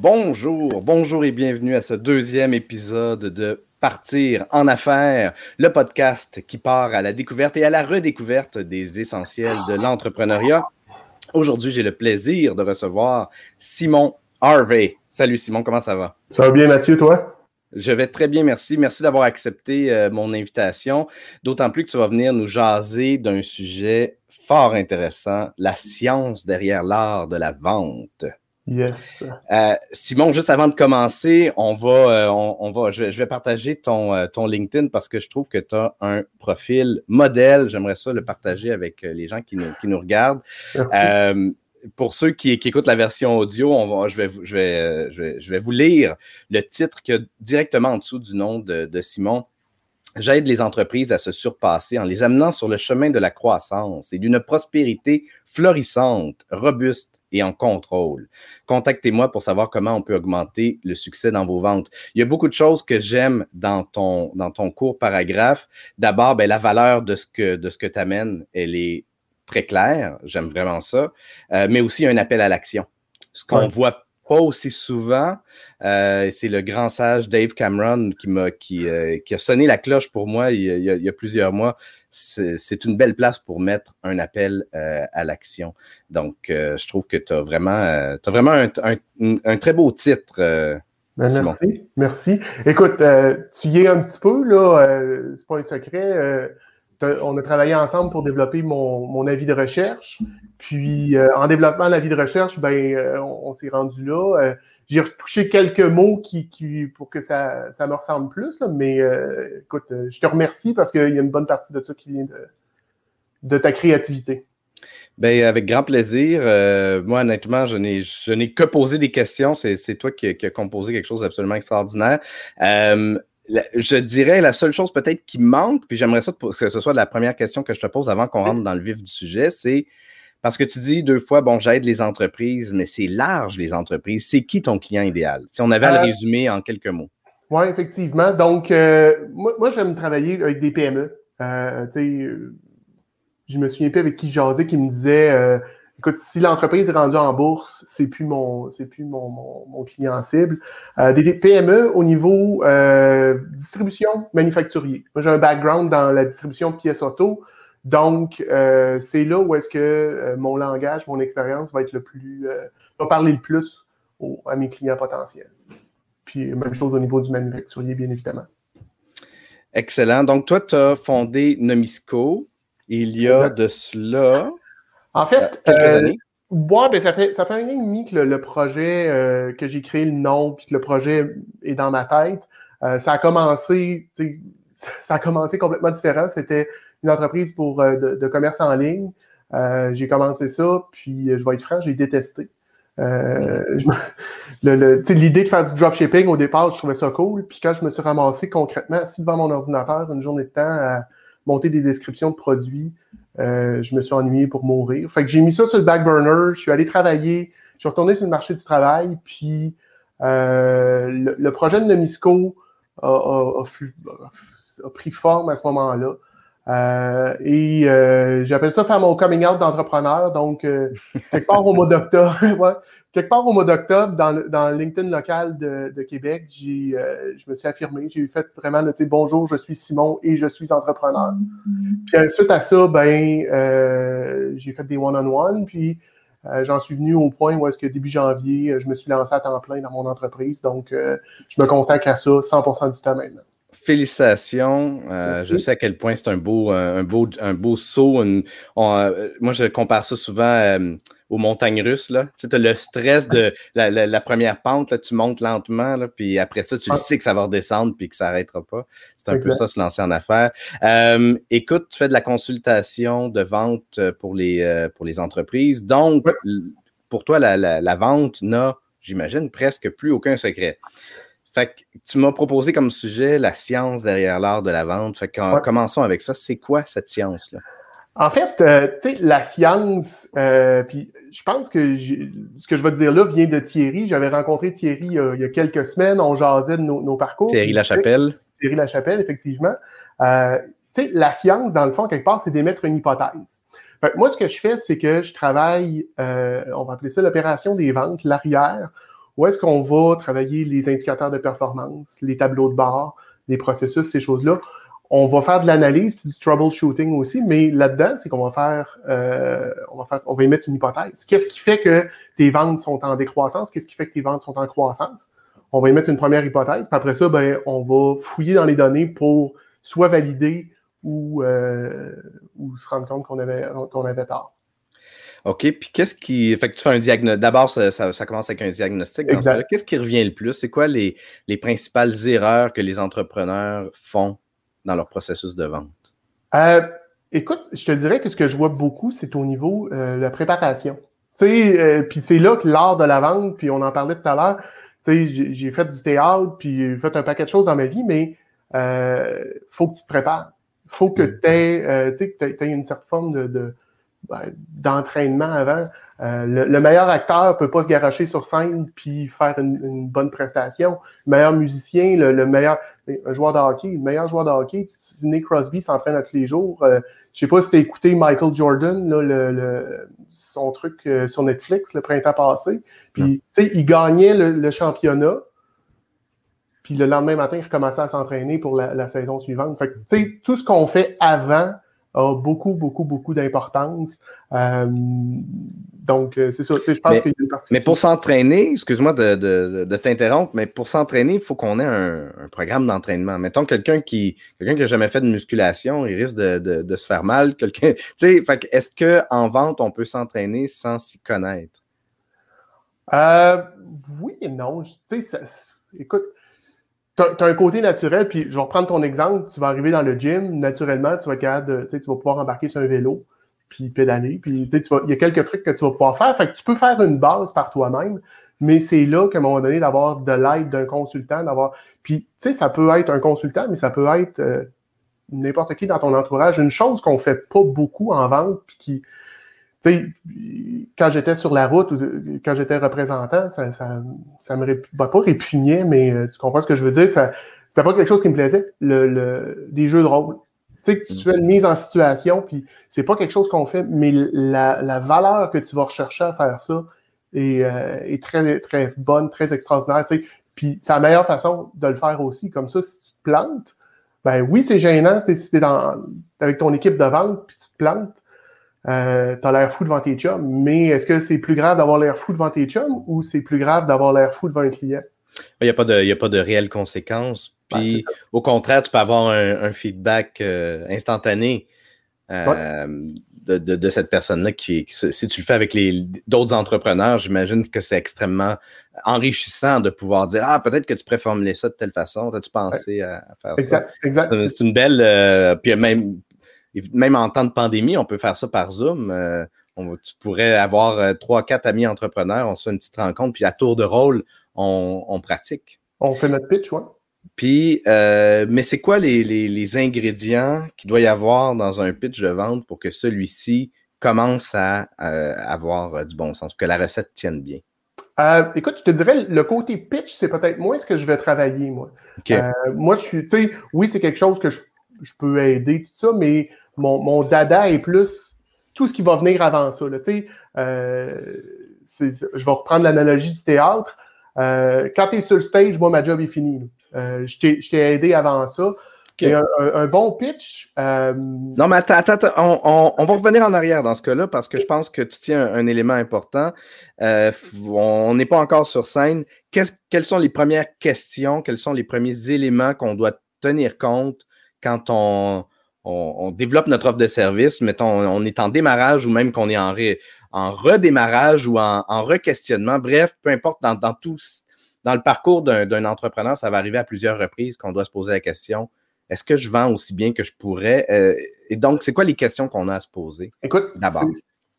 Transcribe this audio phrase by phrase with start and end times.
[0.00, 6.56] Bonjour, bonjour et bienvenue à ce deuxième épisode de Partir en affaires, le podcast qui
[6.56, 10.64] part à la découverte et à la redécouverte des essentiels de l'entrepreneuriat.
[11.34, 14.94] Aujourd'hui, j'ai le plaisir de recevoir Simon Harvey.
[15.10, 16.16] Salut Simon, comment ça va?
[16.30, 17.36] Ça va bien Mathieu, toi?
[17.72, 18.78] Je vais très bien, merci.
[18.78, 21.08] Merci d'avoir accepté euh, mon invitation,
[21.42, 26.84] d'autant plus que tu vas venir nous jaser d'un sujet fort intéressant, la science derrière
[26.84, 28.26] l'art de la vente.
[28.70, 29.24] Yes.
[29.50, 34.14] Euh, Simon, juste avant de commencer, on va, euh, on, va, je, vais partager ton,
[34.14, 37.70] euh, ton LinkedIn parce que je trouve que tu as un profil modèle.
[37.70, 40.42] J'aimerais ça le partager avec les gens qui nous, qui nous regardent.
[41.96, 45.58] pour ceux qui, écoutent la version audio, on va, je, vais, je, vais, je, vais,
[45.60, 46.16] vous lire
[46.50, 49.46] le titre qui est directement en dessous du nom de, de Simon.
[50.16, 54.12] J'aide les entreprises à se surpasser en les amenant sur le chemin de la croissance
[54.12, 58.28] et d'une prospérité florissante, robuste et en contrôle.
[58.66, 61.90] Contactez-moi pour savoir comment on peut augmenter le succès dans vos ventes.
[62.14, 65.68] Il y a beaucoup de choses que j'aime dans ton, dans ton court paragraphe.
[65.98, 69.04] D'abord, ben, la valeur de ce que, de ce que tu amènes, elle est
[69.46, 70.18] très claire.
[70.24, 71.12] J'aime vraiment ça.
[71.52, 72.86] Euh, mais aussi un appel à l'action.
[73.32, 75.36] Ce qu'on voit pas aussi souvent.
[75.82, 79.78] Euh, c'est le grand sage Dave Cameron qui m'a qui, euh, qui, a sonné la
[79.78, 81.76] cloche pour moi il y a, il y a plusieurs mois.
[82.10, 85.74] C'est une belle place pour mettre un appel euh, à l'action.
[86.10, 90.34] Donc, je trouve que tu as vraiment, as vraiment un, un, un, très beau titre.
[91.16, 91.88] Ben, merci.
[91.96, 92.40] Merci.
[92.66, 93.02] Écoute,
[93.60, 95.00] tu y es un petit peu, là,
[95.36, 96.50] c'est pas un secret
[97.02, 100.20] on a travaillé ensemble pour développer mon, mon avis de recherche.
[100.58, 104.38] Puis, euh, en développant l'avis de recherche, ben, euh, on, s'est rendu là.
[104.38, 104.54] Euh,
[104.88, 108.58] j'ai retouché quelques mots qui, qui, pour que ça, ça me ressemble plus.
[108.60, 108.98] Là, mais
[109.60, 112.24] écoute, je te remercie parce qu'il y a une bonne partie de ça qui vient
[112.24, 112.48] de,
[113.42, 114.46] de ta créativité.
[115.18, 116.40] Ben, avec grand plaisir.
[117.04, 119.52] moi, honnêtement, je n'ai, que posé des questions.
[119.52, 122.20] C'est, toi qui as composé quelque chose d'absolument extraordinaire
[123.48, 127.06] je dirais la seule chose peut-être qui manque, puis j'aimerais ça que ce soit la
[127.06, 129.86] première question que je te pose avant qu'on rentre dans le vif du sujet, c'est
[130.42, 134.28] parce que tu dis deux fois, bon, j'aide les entreprises, mais c'est large les entreprises.
[134.28, 135.44] C'est qui ton client idéal?
[135.50, 137.10] Si on avait à le euh, résumer en quelques mots.
[137.50, 138.32] Oui, effectivement.
[138.32, 141.12] Donc, euh, moi, j'aime travailler avec des PME.
[141.40, 141.86] Euh,
[143.48, 145.60] je me souviens plus avec qui j'asais qui me disait
[145.98, 149.28] écoute, si l'entreprise est rendue en bourse, c'est plus mon, c'est plus mon,
[149.68, 150.60] mon, client cible.
[150.98, 155.04] Euh, des, PME au niveau euh, distribution manufacturier.
[155.14, 157.42] Moi, j'ai un background dans la distribution de pièces auto.
[157.84, 162.46] Donc, euh, c'est là où est-ce que mon langage, mon expérience va être le plus,
[162.98, 163.86] va parler le plus
[164.46, 165.50] à mes clients potentiels.
[166.24, 168.46] Puis, même chose au niveau du manufacturier, bien évidemment.
[169.72, 170.24] Excellent.
[170.24, 172.48] Donc, toi, tu as fondé Nomisco
[172.88, 174.50] il y a de cela
[175.14, 176.12] en fait, euh,
[176.50, 179.82] ben, ça fait ça fait un an et demi que le, projet, euh, que j'ai
[179.82, 182.42] créé le nom, puis que le projet est dans ma tête.
[182.82, 184.08] Euh, ça a commencé,
[185.02, 186.28] ça a commencé complètement différent.
[186.30, 186.68] C'était
[187.02, 189.10] une entreprise pour de, commerce en ligne.
[189.92, 192.48] j'ai commencé ça, puis je vais être franc, j'ai détesté.
[194.62, 197.46] L'idée de faire du dropshipping au départ, je trouvais ça cool.
[197.46, 200.62] Puis quand je me suis ramassé concrètement assis devant mon ordinateur une journée de temps
[200.62, 201.04] à
[201.46, 202.92] monter des descriptions de produits,
[203.38, 205.10] euh, je me suis ennuyé pour mourir.
[205.10, 206.54] Fait que j'ai mis ça sur le back burner.
[206.54, 207.52] Je suis allé travailler.
[207.74, 209.18] Je suis retourné sur le marché du travail.
[209.24, 209.74] Puis
[210.22, 212.56] euh, le, projet de Nemisco
[213.00, 213.62] a,
[214.94, 216.14] pris forme à ce moment-là.
[216.68, 217.84] Euh, et
[218.44, 220.32] j'appelle ça faire mon coming out d'entrepreneur.
[220.32, 220.60] Donc,
[221.30, 222.74] quelque part au mois d'octobre, ouais,
[223.12, 227.50] quelque part au mois d'octobre, dans, dans LinkedIn local de, de Québec, j'ai, euh, je
[227.50, 228.08] me suis affirmé.
[228.08, 231.32] J'ai fait vraiment le bonjour, je suis Simon et je suis entrepreneur.
[232.06, 235.66] Puis suite à ça, ben, euh, j'ai fait des one-on-one.
[235.66, 235.98] puis
[236.46, 239.34] euh, j'en suis venu au point où est-ce que début janvier, je me suis lancé
[239.34, 240.62] à temps plein dans mon entreprise.
[240.62, 243.42] Donc, je me consacre à ça 100% du temps maintenant.
[243.88, 245.02] Félicitations.
[245.42, 248.22] je sais à quel point c'est un beau, un beau, un beau saut.
[248.76, 250.78] moi, je compare ça souvent
[251.30, 252.10] aux montagnes russes.
[252.10, 252.26] Là.
[252.38, 256.62] Tu as le stress de la, première pente, là, tu montes lentement, là, puis après
[256.62, 258.86] ça, tu le sais que ça va redescendre puis que ça n'arrêtera pas.
[259.16, 260.50] C'est un peu ça, se lancer en affaires.
[260.82, 265.84] Euh, écoute, tu fais de la consultation de vente pour les, euh, pour les entreprises.
[265.84, 266.24] Donc,
[267.08, 270.78] pour toi, la, vente n'a, j'imagine, presque plus aucun secret.
[271.54, 275.18] Fait que tu m'as proposé comme sujet la science derrière l'art de la vente.
[275.18, 276.34] Fait que commençons avec ça.
[276.34, 277.60] C'est quoi cette science-là?
[278.20, 282.82] En fait, euh, tu sais, la science, euh, puis je pense que ce que je
[282.82, 284.08] vais te dire là vient de Thierry.
[284.08, 287.48] J'avais rencontré Thierry il y a quelques semaines, on jasait de nos, parcours.
[287.48, 288.40] Thierry Lachapelle.
[288.58, 289.74] Thierry Lachapelle, effectivement.
[290.20, 290.58] Euh,
[290.96, 293.62] tu sais, la science, dans le fond, quelque part, c'est d'émettre une hypothèse.
[294.16, 297.92] moi, ce que je fais, c'est que je travaille, on va appeler ça l'opération des
[297.92, 298.90] ventes, l'arrière,
[299.38, 304.10] où est-ce qu'on va travailler les indicateurs de performance, les tableaux de bord, les processus,
[304.10, 304.60] ces choses-là?
[305.10, 308.98] On va faire de l'analyse puis du troubleshooting aussi, mais là-dedans, c'est qu'on va faire,
[309.08, 311.24] euh, on va faire, on va émettre une hypothèse.
[311.24, 312.06] Qu'est-ce qui fait que
[312.36, 313.70] tes ventes sont en décroissance?
[313.70, 315.28] Qu'est-ce qui fait que tes ventes sont en croissance?
[315.70, 318.74] On va émettre une première hypothèse, puis après ça, ben, on va fouiller dans les
[318.74, 320.72] données pour soit valider
[321.04, 322.12] ou, euh,
[322.58, 324.57] ou se rendre compte qu'on avait, qu'on avait tort.
[325.44, 326.56] OK, puis qu'est-ce qui.
[326.56, 327.40] Fait que tu fais un diagnostic.
[327.40, 329.28] D'abord, ça, ça, commence avec un diagnostic.
[329.70, 330.52] Qu'est-ce qui revient le plus?
[330.52, 334.38] C'est quoi les, les, principales erreurs que les entrepreneurs font
[334.84, 335.88] dans leur processus de vente?
[336.54, 336.82] Euh,
[337.32, 340.20] écoute, je te dirais que ce que je vois beaucoup, c'est au niveau euh, de
[340.20, 340.98] la préparation.
[341.38, 344.16] Tu sais, euh, puis c'est là que l'art de la vente, puis on en parlait
[344.16, 344.60] tout à l'heure,
[345.04, 347.86] tu sais, j'ai fait du théâtre, puis j'ai fait un paquet de choses dans ma
[347.86, 348.36] vie, mais
[348.74, 350.52] euh, faut que tu te prépares.
[350.88, 351.40] faut que mm.
[351.42, 353.74] tu aies, aies, une certaine forme de ben,
[354.70, 355.88] d'entraînement avant.
[356.20, 360.98] Euh, le, meilleur acteur peut pas se garocher sur scène puis faire une, bonne prestation.
[361.26, 362.78] Le meilleur musicien, le, meilleur
[363.24, 364.88] un joueur de hockey, le meilleur joueur de hockey,
[365.22, 366.82] Nick Crosby s'entraîne à tous les jours.
[366.82, 367.00] Euh,
[367.32, 371.94] je sais pas si tu as écouté Michael Jordan, le, son truc euh, sur Netflix
[371.94, 372.80] le printemps passé.
[373.12, 375.36] Puis, tu sais, il gagnait le, championnat.
[376.82, 379.78] Puis le lendemain matin, il recommençait à s'entraîner pour la, la, saison suivante.
[379.78, 381.74] Fait que, tu sais, tout ce qu'on fait avant
[382.14, 384.18] a beaucoup, beaucoup, beaucoup d'importance.
[384.52, 386.76] Euh, donc, euh, c'est ça.
[386.84, 387.72] Je pense mais, une partie.
[387.72, 392.86] Mais pour s'entraîner, excuse-moi de, t'interrompre, mais pour s'entraîner, il faut qu'on ait un, programme
[392.86, 393.38] d'entraînement.
[393.38, 397.24] Mettons quelqu'un qui quelqu'un qui n'a jamais fait de musculation, il risque de, se faire
[397.24, 397.54] mal.
[397.56, 401.82] Quelqu'un, est-ce qu'en vente, on peut s'entraîner sans s'y connaître?
[403.12, 403.62] Euh,
[404.20, 404.82] oui et non.
[405.98, 406.24] écoute,
[407.36, 409.50] tu as, un côté naturel, puis je vais reprendre ton exemple.
[409.52, 412.80] Tu vas arriver dans le gym, naturellement, tu vas, capable tu vas pouvoir embarquer sur
[412.80, 413.24] un vélo,
[413.68, 414.38] puis pédaler.
[414.40, 416.36] Puis tu il y a quelques trucs que tu vas pouvoir faire.
[416.36, 418.20] Fait que tu peux faire une base par toi-même,
[418.60, 421.72] mais c'est là qu'à un moment donné, d'avoir de l'aide d'un consultant, d'avoir.
[422.02, 424.64] Puis, tu sais, ça peut être un consultant, mais ça peut être euh,
[425.32, 426.58] n'importe qui dans ton entourage.
[426.58, 429.02] Une chose qu'on fait pas beaucoup en vente, puis qui
[430.96, 431.98] quand j'étais sur la route ou
[432.44, 434.02] quand j'étais représentant, ça, ça,
[434.40, 437.10] ça me bah, pas répugnait, mais euh, tu comprends ce que je veux dire?
[437.10, 437.32] Ça,
[437.68, 440.36] c'était pas quelque chose qui me plaisait, le, le, des jeux de rôle.
[440.84, 443.84] Tu sais, tu fais une mise en situation, puis c'est pas quelque chose qu'on fait,
[443.84, 446.84] mais la, la, valeur que tu vas rechercher à faire ça
[447.32, 450.04] est, euh, est très, très bonne, très extraordinaire.
[450.04, 450.24] Tu sais.
[450.54, 452.50] Puis c'est la meilleure façon de le faire aussi.
[452.50, 453.76] Comme ça, si tu te plantes,
[454.24, 456.02] ben oui, c'est gênant si t'es dans,
[456.40, 458.14] avec ton équipe de vente, puis tu te plantes,
[458.86, 462.16] euh, t'as l'air fou devant tes chums, mais est-ce que c'est plus grave d'avoir l'air
[462.16, 465.02] fou devant tes chums ou c'est plus grave d'avoir l'air fou devant un client?
[465.60, 467.56] Il n'y a, pas de, a pas de réelles conséquences.
[467.68, 471.66] Puis, au contraire, tu peux avoir un, feedback euh, instantané
[472.30, 472.86] euh,
[473.46, 474.52] de, cette personne-là.
[474.52, 475.76] Qui, si tu le fais avec
[476.26, 478.56] d'autres entrepreneurs, j'imagine que c'est extrêmement
[479.04, 482.30] enrichissant de pouvoir dire Ah, peut-être que tu formuler ça de telle façon.
[482.30, 483.86] As-tu pensé à, faire ça?
[484.02, 484.34] Exact.
[484.48, 485.60] C'est une belle.
[485.62, 486.20] puis même
[486.92, 489.10] même en temps de pandémie, on peut faire ça par Zoom.
[489.10, 489.44] Euh,
[489.76, 493.44] tu pourrais avoir euh, trois, quatre amis entrepreneurs, on se fait une petite rencontre, puis
[493.44, 495.80] à tour de rôle, on, pratique.
[496.00, 496.80] On fait notre pitch, oui.
[497.36, 502.28] Puis, euh, mais c'est quoi les, ingrédients qu'il doit y avoir dans un pitch de
[502.28, 503.70] vente pour que celui-ci
[504.00, 507.58] commence à avoir du bon sens, pour que la recette tienne bien?
[508.56, 511.70] écoute, je te dirais, le côté pitch, c'est peut-être moins ce que je vais travailler,
[511.70, 511.92] moi.
[512.74, 514.60] moi, je suis, tu sais, oui, c'est quelque chose que je
[515.02, 518.36] je peux aider, tout ça, mais mon, mon, dada est plus
[518.74, 519.86] tout ce qui va venir avant ça.
[519.88, 519.98] Là,
[520.58, 521.42] euh,
[522.00, 523.96] je vais reprendre l'analogie du théâtre.
[524.38, 526.70] Euh, quand tu es sur le stage, moi, ma job est finie.
[526.94, 528.74] Euh, je t'ai aidé avant ça.
[529.20, 530.72] Un, bon pitch.
[530.78, 534.46] Euh, non, mais attends, attends, on, on, va revenir en arrière dans ce cas-là parce
[534.46, 536.52] que je pense que tu tiens un, élément important.
[537.02, 537.32] Euh,
[537.64, 539.24] on n'est pas encore sur scène.
[539.50, 544.20] quelles sont les premières questions, quels sont les premiers éléments qu'on doit tenir compte
[544.62, 545.44] quand on,
[546.32, 549.74] développe notre offre de service, mettons, on est en démarrage ou même qu'on est en,
[550.32, 554.16] en redémarrage ou en, en re-questionnement, bref, peu importe, dans, dans, tout,
[554.84, 558.12] dans le parcours d'un entrepreneur, ça va arriver à plusieurs reprises qu'on doit se poser
[558.12, 558.68] la question
[559.10, 560.86] est-ce que je vends aussi bien que je pourrais?
[560.90, 561.14] Euh,
[561.48, 564.04] Et donc, c'est quoi les questions qu'on a à se poser Écoute, d'abord?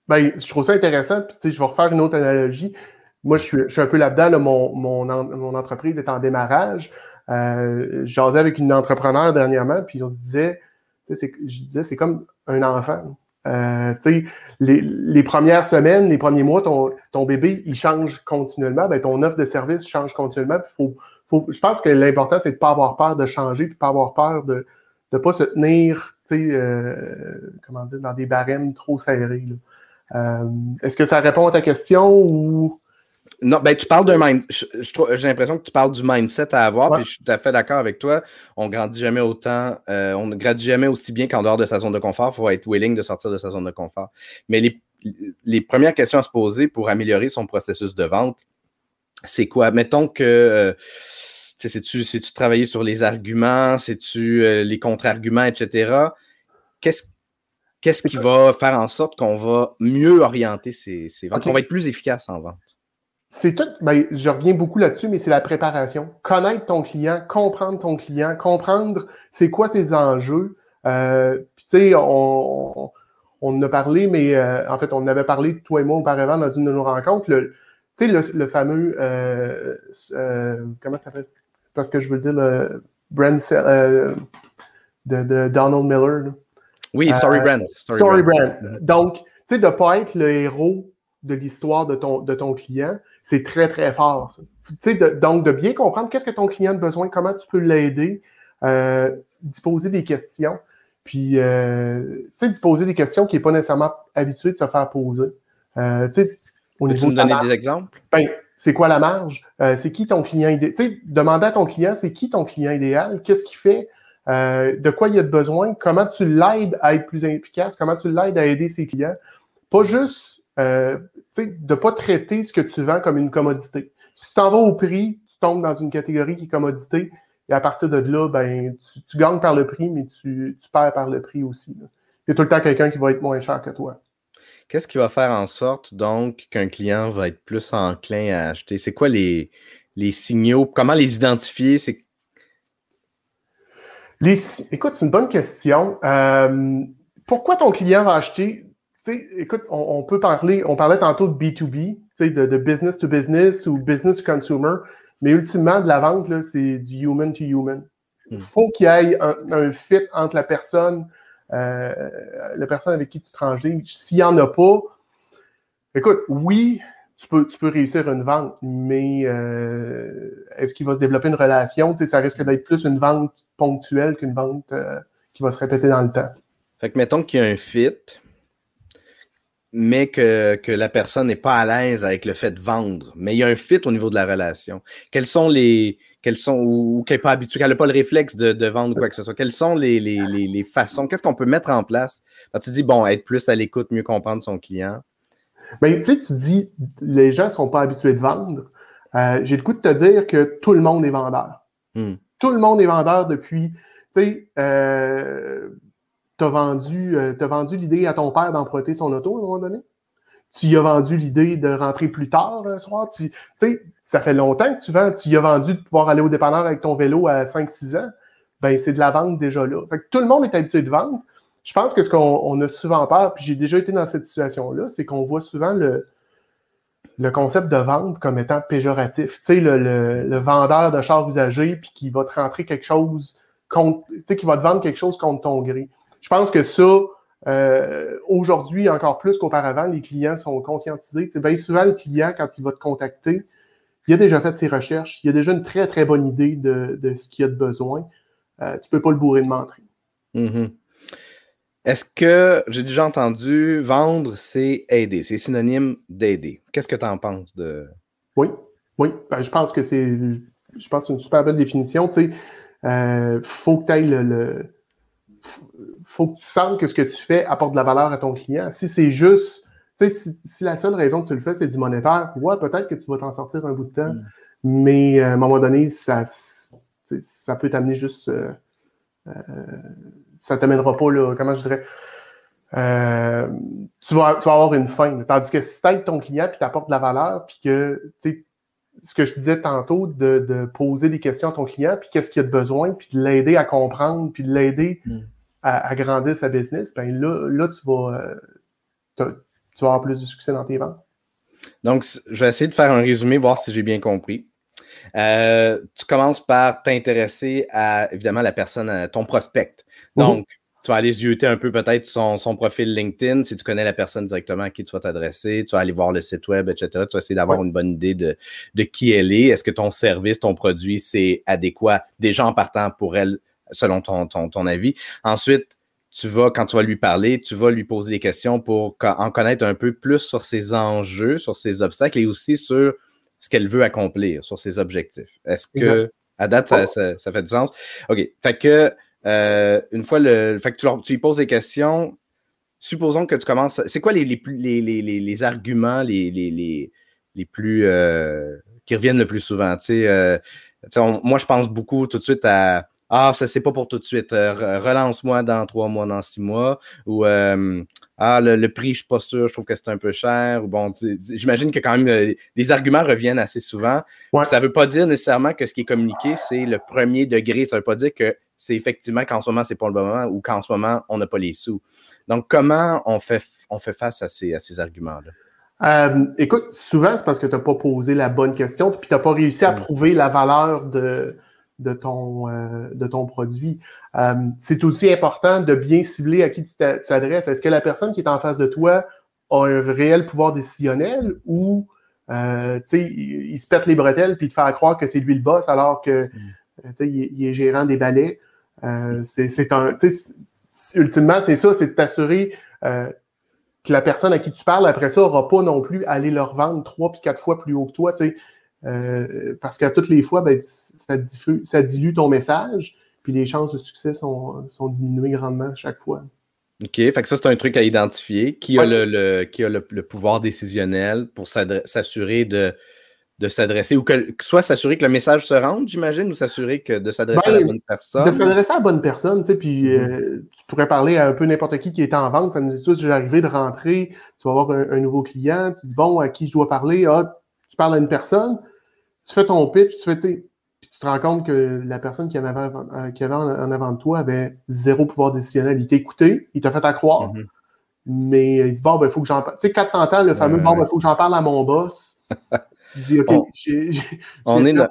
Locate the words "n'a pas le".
187.70-187.94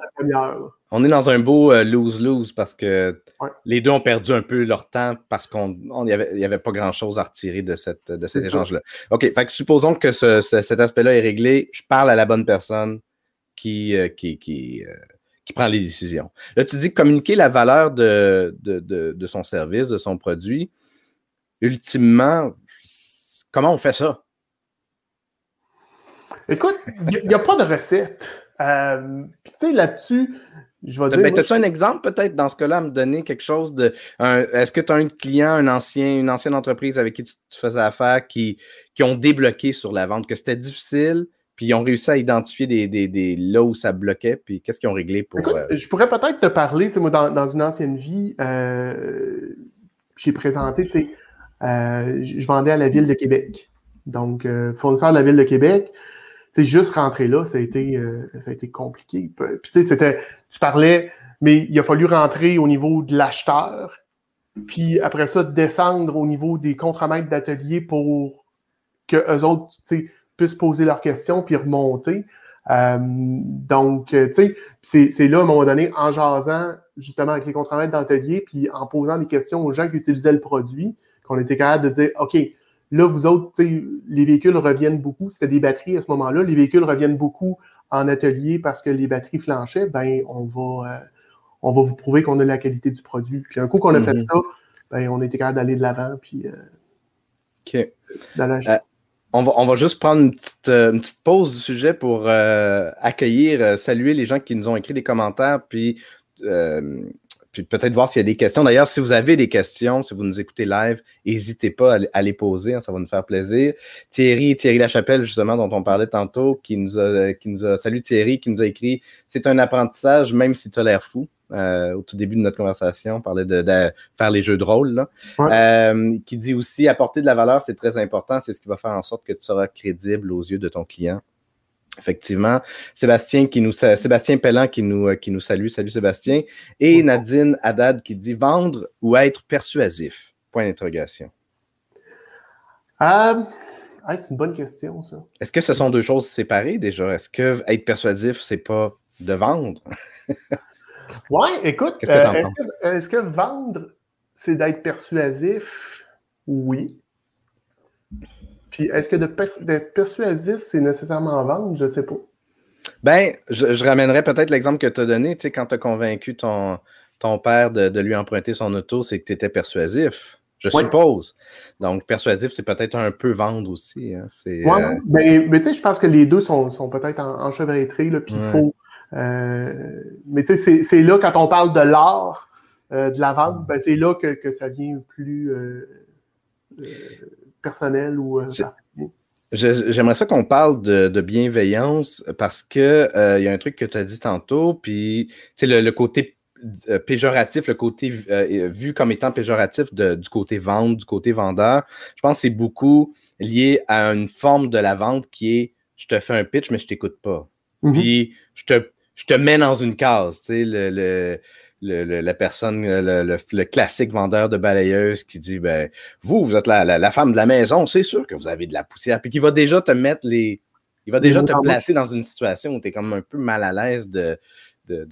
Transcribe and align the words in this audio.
on 0.91 1.03
est 1.05 1.09
dans 1.09 1.29
un 1.29 1.39
beau 1.39 1.71
euh, 1.71 1.83
lose-lose 1.83 2.51
parce 2.51 2.73
que 2.73 3.21
les 3.65 3.79
deux 3.79 3.91
ont 3.91 4.01
perdu 4.01 4.31
un 4.31 4.41
peu 4.41 4.63
leur 4.63 4.89
temps 4.89 5.15
parce 5.29 5.47
qu'il 5.47 5.77
n'y 5.77 6.11
avait, 6.11 6.43
avait, 6.43 6.59
pas 6.59 6.71
grand-chose 6.71 7.19
à 7.19 7.23
retirer 7.23 7.61
de, 7.61 7.75
cette, 7.75 8.11
de 8.11 8.27
cet 8.27 8.45
échange-là. 8.45 8.81
OK, 9.11 9.31
fait 9.33 9.45
que 9.45 9.51
supposons 9.51 9.95
que 9.95 10.11
ce, 10.11 10.41
cet 10.41 10.79
aspect-là 10.79 11.15
est 11.15 11.21
réglé, 11.21 11.69
je 11.71 11.83
parle 11.87 12.09
à 12.09 12.15
la 12.15 12.25
bonne 12.25 12.45
personne, 12.45 12.99
qui, 13.59 13.95
euh, 13.95 14.07
qui, 14.07 14.39
qui, 14.39 14.85
euh, 14.85 14.95
qui, 15.45 15.53
prend 15.53 15.67
les 15.67 15.81
décisions. 15.81 16.31
Là, 16.55 16.63
tu 16.63 16.77
dis 16.77 16.93
communiquer 16.93 17.35
la 17.35 17.49
valeur 17.49 17.91
de, 17.91 18.55
de, 18.61 18.79
de, 18.79 19.27
son 19.27 19.43
service, 19.43 19.89
de 19.89 19.97
son 19.97 20.17
produit. 20.17 20.71
Ultimement, 21.59 22.53
comment 23.51 23.73
on 23.73 23.77
fait 23.77 23.93
ça? 23.93 24.23
Écoute, 26.47 26.77
il 27.11 27.27
n'y 27.27 27.33
a, 27.33 27.39
pas 27.39 27.57
de 27.57 27.63
recette. 27.63 28.29
Euh, 28.61 29.23
tu 29.43 29.51
sais, 29.59 29.71
là-dessus, 29.73 30.33
je 30.85 31.01
vais 31.01 31.09
dire. 31.09 31.19
Ben, 31.19 31.37
As-tu 31.37 31.53
un 31.53 31.63
exemple 31.63 32.09
peut-être 32.09 32.35
dans 32.35 32.49
ce 32.49 32.55
cas-là 32.55 32.77
à 32.77 32.81
me 32.81 32.89
donner 32.89 33.23
quelque 33.23 33.43
chose 33.43 33.73
de. 33.73 33.93
Est-ce 34.19 34.71
que 34.71 34.81
tu 34.81 34.91
as 34.91 34.95
un 34.95 35.07
client, 35.07 35.51
un 35.51 35.67
ancien, 35.67 36.19
une 36.19 36.29
ancienne 36.29 36.55
entreprise 36.55 36.97
avec 36.99 37.15
qui 37.15 37.23
tu, 37.23 37.33
tu 37.49 37.59
faisais 37.59 37.79
affaire 37.79 38.27
qui, 38.27 38.57
qui 38.95 39.03
ont 39.03 39.15
débloqué 39.15 39.71
sur 39.71 39.91
la 39.91 40.07
vente, 40.07 40.27
que 40.27 40.35
c'était 40.35 40.55
difficile, 40.55 41.27
puis 41.55 41.67
ils 41.67 41.73
ont 41.73 41.83
réussi 41.83 42.09
à 42.09 42.17
identifier 42.17 42.67
des, 42.67 42.87
des, 42.87 43.07
des 43.07 43.35
là 43.35 43.61
où 43.61 43.75
ça 43.75 43.91
bloquait, 43.91 44.37
puis 44.37 44.61
qu'est-ce 44.61 44.79
qu'ils 44.79 44.89
ont 44.89 44.93
réglé 44.93 45.23
pour. 45.23 45.41
Écoute, 45.41 45.55
euh, 45.55 45.67
Je 45.71 45.87
pourrais 45.89 46.07
peut-être 46.07 46.39
te 46.39 46.47
parler, 46.47 46.89
moi, 46.95 47.09
dans, 47.09 47.31
dans, 47.31 47.49
une 47.49 47.61
ancienne 47.61 47.97
vie, 47.97 48.35
euh, 48.39 49.55
j'ai 50.15 50.31
présenté, 50.31 50.85
tu 50.85 50.91
sais, 50.91 51.09
euh, 51.63 52.19
je 52.23 52.45
vendais 52.47 52.71
à 52.71 52.77
la 52.77 52.89
ville 52.89 53.07
de 53.07 53.13
Québec. 53.13 53.69
Donc, 54.05 54.45
euh, 54.45 54.73
fournisseur 54.73 55.11
de 55.11 55.17
la 55.17 55.23
ville 55.23 55.35
de 55.35 55.43
Québec. 55.43 55.91
Sais, 56.53 56.63
juste 56.63 56.93
rentrer 56.95 57.27
là, 57.27 57.45
ça 57.45 57.57
a 57.57 57.61
été, 57.61 57.95
euh, 57.95 58.29
ça 58.39 58.51
a 58.51 58.53
été 58.53 58.69
compliqué. 58.69 59.31
Puis, 59.35 59.47
tu 59.63 59.71
sais, 59.71 59.83
c'était, 59.83 60.19
tu 60.49 60.59
parlais, 60.59 61.11
mais 61.41 61.67
il 61.69 61.79
a 61.79 61.83
fallu 61.83 62.05
rentrer 62.05 62.57
au 62.57 62.67
niveau 62.67 63.03
de 63.03 63.15
l'acheteur, 63.15 63.99
puis 64.67 64.99
après 64.99 65.27
ça, 65.27 65.43
descendre 65.43 66.15
au 66.15 66.25
niveau 66.25 66.57
des 66.57 66.75
contremaîtres 66.75 67.29
d'atelier 67.29 67.81
pour 67.81 68.45
que 69.07 69.17
eux 69.17 69.43
autres, 69.43 69.69
tu 69.87 69.97
sais, 69.97 70.11
puissent 70.37 70.55
poser 70.55 70.85
leurs 70.85 71.01
questions 71.01 71.43
puis 71.43 71.55
remonter. 71.55 72.25
Euh, 72.69 72.97
donc, 72.99 74.13
euh, 74.13 74.27
tu 74.27 74.55
sais, 74.81 75.09
c'est 75.11 75.27
là, 75.27 75.39
à 75.39 75.41
un 75.41 75.45
moment 75.45 75.65
donné, 75.65 75.91
en 75.97 76.11
jasant 76.11 76.73
justement 76.97 77.31
avec 77.33 77.45
les 77.45 77.53
contremaîtres 77.53 77.91
d'atelier, 77.91 78.41
puis 78.45 78.69
en 78.71 78.87
posant 78.87 79.17
des 79.17 79.27
questions 79.27 79.65
aux 79.65 79.71
gens 79.71 79.89
qui 79.89 79.97
utilisaient 79.97 80.31
le 80.31 80.41
produit, 80.41 80.95
qu'on 81.25 81.39
était 81.39 81.57
capable 81.57 81.85
de 81.85 81.89
dire, 81.89 82.09
OK, 82.19 82.37
là, 82.91 83.05
vous 83.05 83.25
autres, 83.25 83.51
les 83.61 84.25
véhicules 84.25 84.57
reviennent 84.57 85.01
beaucoup. 85.01 85.29
C'était 85.31 85.47
des 85.47 85.59
batteries 85.59 85.97
à 85.97 86.01
ce 86.01 86.07
moment-là. 86.09 86.43
Les 86.43 86.55
véhicules 86.55 86.83
reviennent 86.83 87.17
beaucoup 87.17 87.57
en 87.91 88.07
atelier 88.07 88.59
parce 88.59 88.81
que 88.81 88.89
les 88.89 89.07
batteries 89.07 89.39
flanchaient. 89.39 89.87
Ben, 89.87 90.23
on 90.27 90.45
va, 90.45 90.91
euh, 90.91 91.05
on 91.61 91.71
va 91.71 91.81
vous 91.81 91.95
prouver 91.95 92.23
qu'on 92.23 92.39
a 92.39 92.45
la 92.45 92.57
qualité 92.57 92.91
du 92.91 93.01
produit. 93.01 93.41
Puis 93.41 93.59
un 93.59 93.67
coup 93.67 93.77
qu'on 93.77 93.95
a 93.95 94.01
fait 94.01 94.13
mm-hmm. 94.13 94.25
ça, 94.25 94.41
ben, 94.91 95.09
on 95.09 95.21
était 95.21 95.37
capable 95.37 95.55
d'aller 95.55 95.75
de 95.75 95.81
l'avant. 95.81 96.17
Puis, 96.21 96.45
OK 97.67 97.87
on 99.33 99.43
va, 99.43 99.51
on 99.57 99.65
va, 99.65 99.75
juste 99.75 99.99
prendre 99.99 100.21
une 100.21 100.35
petite, 100.35 100.69
euh, 100.69 100.91
une 100.91 101.01
petite, 101.01 101.21
pause 101.23 101.51
du 101.51 101.57
sujet 101.57 101.93
pour 101.93 102.27
euh, 102.27 102.91
accueillir, 102.99 103.61
euh, 103.61 103.77
saluer 103.77 104.13
les 104.13 104.25
gens 104.25 104.39
qui 104.39 104.55
nous 104.55 104.67
ont 104.69 104.75
écrit 104.75 104.93
des 104.93 105.03
commentaires, 105.03 105.61
puis, 105.67 106.01
puis 107.51 107.63
peut-être 107.63 107.93
voir 107.93 108.09
s'il 108.09 108.19
y 108.19 108.25
a 108.25 108.25
des 108.25 108.35
questions. 108.35 108.63
D'ailleurs, 108.63 108.87
si 108.87 108.99
vous 108.99 109.11
avez 109.11 109.35
des 109.35 109.49
questions, 109.49 110.03
si 110.03 110.13
vous 110.13 110.23
nous 110.23 110.39
écoutez 110.39 110.65
live, 110.65 111.01
n'hésitez 111.25 111.71
pas 111.71 111.97
à, 112.13 112.21
les 112.21 112.33
poser, 112.33 112.75
hein, 112.75 112.79
ça 112.79 112.91
va 112.91 112.99
nous 112.99 113.07
faire 113.07 113.25
plaisir. 113.25 113.73
Thierry, 114.11 114.55
Thierry 114.55 114.77
Lachapelle, 114.77 115.23
justement, 115.23 115.57
dont 115.57 115.75
on 115.75 115.81
parlait 115.81 116.07
tantôt, 116.07 116.59
qui 116.61 116.77
nous 116.77 116.99
a, 116.99 117.33
qui 117.33 117.49
nous 117.49 117.65
a 117.65 117.77
salut 117.77 118.01
Thierry, 118.01 118.39
qui 118.39 118.51
nous 118.51 118.61
a 118.61 118.65
écrit 118.65 119.01
C'est 119.27 119.47
un 119.47 119.57
apprentissage, 119.57 120.33
même 120.33 120.53
si 120.53 120.69
tu 120.69 120.79
as 120.79 120.83
l'air 120.83 121.03
fou. 121.03 121.27
Euh, 121.51 121.95
au 121.95 122.03
tout 122.03 122.15
début 122.15 122.35
de 122.35 122.41
notre 122.41 122.57
conversation, 122.57 123.15
on 123.15 123.21
parlait 123.21 123.43
de, 123.45 123.91
faire 124.15 124.29
les 124.29 124.43
jeux 124.43 124.55
de 124.57 124.63
rôle, 124.63 125.07
euh, 125.39 126.17
qui 126.27 126.37
dit 126.37 126.53
aussi 126.53 126.87
apporter 126.87 127.21
de 127.21 127.25
la 127.25 127.33
valeur, 127.33 127.63
c'est 127.63 127.73
très 127.73 127.97
important, 127.97 128.39
c'est 128.39 128.53
ce 128.53 128.61
qui 128.61 128.69
va 128.69 128.77
faire 128.77 128.91
en 128.91 129.01
sorte 129.01 129.25
que 129.25 129.33
tu 129.33 129.43
seras 129.43 129.65
crédible 129.65 130.31
aux 130.31 130.43
yeux 130.43 130.59
de 130.59 130.69
ton 130.69 130.85
client. 130.85 131.21
Effectivement. 131.99 132.61
Sébastien 132.95 133.45
qui 133.45 133.61
nous 133.61 133.71
Sébastien 133.71 134.37
Pellan 134.37 134.67
qui 134.67 134.81
nous, 134.81 135.15
qui 135.17 135.31
nous 135.31 135.39
salue. 135.39 135.67
Salut 135.67 135.89
Sébastien. 135.89 136.41
Et 136.79 137.03
Nadine 137.03 137.57
Haddad 137.61 138.01
qui 138.01 138.15
dit 138.15 138.33
vendre 138.33 138.89
ou 139.01 139.15
être 139.15 139.43
persuasif? 139.43 140.33
Point 140.51 140.65
d'interrogation. 140.65 141.29
Euh, 143.01 143.43
c'est 144.09 144.29
une 144.31 144.37
bonne 144.37 144.53
question, 144.53 145.03
ça. 145.03 145.23
Est-ce 145.39 145.51
que 145.51 145.61
ce 145.61 145.73
sont 145.73 145.89
deux 145.89 146.01
choses 146.01 146.27
séparées 146.27 146.77
déjà? 146.77 147.13
Est-ce 147.13 147.29
que 147.29 147.63
être 147.67 147.85
persuasif, 147.85 148.41
c'est 148.41 148.57
pas 148.57 148.93
de 149.19 149.33
vendre? 149.33 149.81
Oui, 151.29 151.49
écoute, 151.63 151.95
euh, 152.07 152.43
est-ce 152.83 153.09
que, 153.09 153.17
vendre, 153.17 153.91
c'est 154.35 154.55
d'être 154.55 154.83
persuasif? 154.83 156.05
Oui. 156.47 156.99
Puis 158.79 158.89
est-ce 158.93 159.09
que 159.09 159.17
d'être 159.17 159.93
persuasif, 159.93 160.59
c'est 160.59 160.79
nécessairement 160.79 161.43
vendre? 161.43 161.75
Je 161.75 161.83
ne 161.83 161.89
sais 161.89 162.03
pas. 162.03 162.15
Ben, 163.03 163.33
je, 163.49 163.83
ramènerais 163.83 164.23
peut-être 164.23 164.49
l'exemple 164.49 164.77
que 164.77 164.87
tu 164.87 165.01
as 165.01 165.05
donné, 165.05 165.35
tu 165.35 165.41
sais, 165.41 165.51
quand 165.51 165.65
tu 165.65 165.75
as 165.75 165.77
convaincu 165.77 166.37
ton, 166.37 166.79
ton 167.19 167.39
père 167.39 167.71
de, 167.71 167.99
lui 167.99 168.15
emprunter 168.15 168.53
son 168.53 168.73
auto, 168.73 169.03
c'est 169.03 169.19
que 169.19 169.25
tu 169.25 169.33
étais 169.33 169.49
persuasif. 169.49 170.39
je 170.59 170.69
suppose. 170.69 171.35
Donc, 171.81 172.05
persuasif, 172.07 172.53
c'est 172.53 172.63
peut-être 172.63 172.95
un 172.95 173.11
peu 173.11 173.31
vendre 173.31 173.69
aussi. 173.69 174.15
Hein. 174.15 174.27
Oui, 174.45 174.63
euh, 174.65 174.95
ben, 175.03 175.49
mais 175.49 175.59
tu 175.59 175.65
sais, 175.65 175.73
je 175.73 175.81
pense 175.81 175.99
que 175.99 176.07
les 176.07 176.25
deux 176.25 176.39
sont, 176.39 176.69
sont 176.69 176.87
peut-être 176.87 177.19
enchevêtrés, 177.19 178.09
là, 178.09 178.21
puis 178.21 178.35
il 178.35 178.43
faut... 178.43 178.73
Euh, 179.11 179.73
mais 180.25 180.43
tu 180.43 180.55
sais, 180.55 180.83
c'est 180.83 181.01
là, 181.01 181.17
quand 181.19 181.33
on 181.35 181.49
parle 181.49 181.73
de 181.73 181.81
l'art, 181.81 182.47
euh, 182.93 183.11
de 183.11 183.19
la 183.19 183.33
vente, 183.33 183.67
ben, 183.67 183.77
c'est 183.81 183.97
là 183.97 184.13
que, 184.15 184.35
que, 184.35 184.53
ça 184.53 184.69
devient 184.69 184.99
plus 185.09 185.51
personnel 187.61 188.19
ou 188.19 188.41
particulier? 188.41 189.09
J'aimerais 189.51 190.13
ça 190.13 190.25
qu'on 190.27 190.45
parle 190.45 190.81
de, 190.81 191.21
bienveillance 191.21 192.23
parce 192.37 192.61
que 192.61 193.09
il 193.39 193.43
y 193.43 193.47
a 193.47 193.51
un 193.51 193.57
truc 193.57 193.75
que 193.75 193.85
tu 193.85 193.97
as 193.97 194.03
dit 194.03 194.19
tantôt, 194.19 194.73
puis 194.75 195.31
le, 195.61 195.81
le 195.81 195.91
côté 195.91 196.37
euh, 196.89 196.99
péjoratif, 196.99 197.67
le 197.67 197.73
côté 197.73 198.13
euh, 198.29 198.69
vu 198.69 198.93
comme 198.93 199.13
étant 199.13 199.31
péjoratif 199.31 199.93
du 199.93 200.29
côté 200.29 200.57
vente, 200.57 200.97
du 200.97 201.05
côté 201.05 201.31
vendeur, 201.31 201.83
je 202.15 202.21
pense 202.21 202.37
que 202.37 202.41
c'est 202.41 202.49
beaucoup 202.49 203.15
lié 203.39 203.81
à 203.87 204.07
une 204.11 204.27
forme 204.27 204.69
de 204.69 204.77
la 204.77 204.93
vente 204.93 205.29
qui 205.29 205.57
est 205.57 205.73
je 205.95 206.07
te 206.07 206.19
fais 206.19 206.33
un 206.33 206.43
pitch, 206.43 206.69
mais 206.69 206.77
je 206.77 206.87
t'écoute 206.87 207.17
pas. 207.21 207.49
Mm-hmm. 207.83 207.93
Puis 207.93 208.33
je 208.55 208.65
te, 208.65 208.89
je 209.15 209.25
te 209.25 209.33
mets 209.33 209.57
dans 209.57 209.75
une 209.75 209.95
case, 209.95 210.39
tu 210.39 210.45
sais, 210.47 210.63
le, 210.65 211.39
la 211.81 212.33
personne, 212.33 212.83
le, 212.85 213.63
classique 213.63 214.11
vendeur 214.11 214.49
de 214.49 214.57
balayeuse 214.57 215.23
qui 215.23 215.39
dit 215.39 215.59
ben 215.59 215.89
vous, 216.21 216.43
vous 216.43 216.55
êtes 216.55 216.67
la, 216.67 216.83
la, 216.83 217.11
femme 217.11 217.31
de 217.31 217.37
la 217.37 217.45
maison, 217.45 217.85
c'est 217.85 218.03
sûr 218.03 218.27
que 218.27 218.35
vous 218.35 218.47
avez 218.47 218.67
de 218.67 218.73
la 218.73 218.83
poussière, 218.83 219.21
puis 219.21 219.29
qui 219.29 219.39
va 219.39 219.51
déjà 219.51 219.81
te 219.81 219.91
mettre 219.91 220.27
les. 220.27 220.61
Il 221.05 221.11
va 221.11 221.19
déjà 221.19 221.41
te 221.41 221.53
placer 221.63 221.93
dans 221.93 222.05
une 222.05 222.21
situation 222.21 222.75
où 222.75 222.81
tu 222.81 222.89
es 222.89 222.91
comme 222.91 223.13
un 223.13 223.21
peu 223.21 223.39
mal 223.39 223.63
à 223.63 223.73
l'aise 223.73 224.07
de, 224.09 224.37
de, 224.87 225.07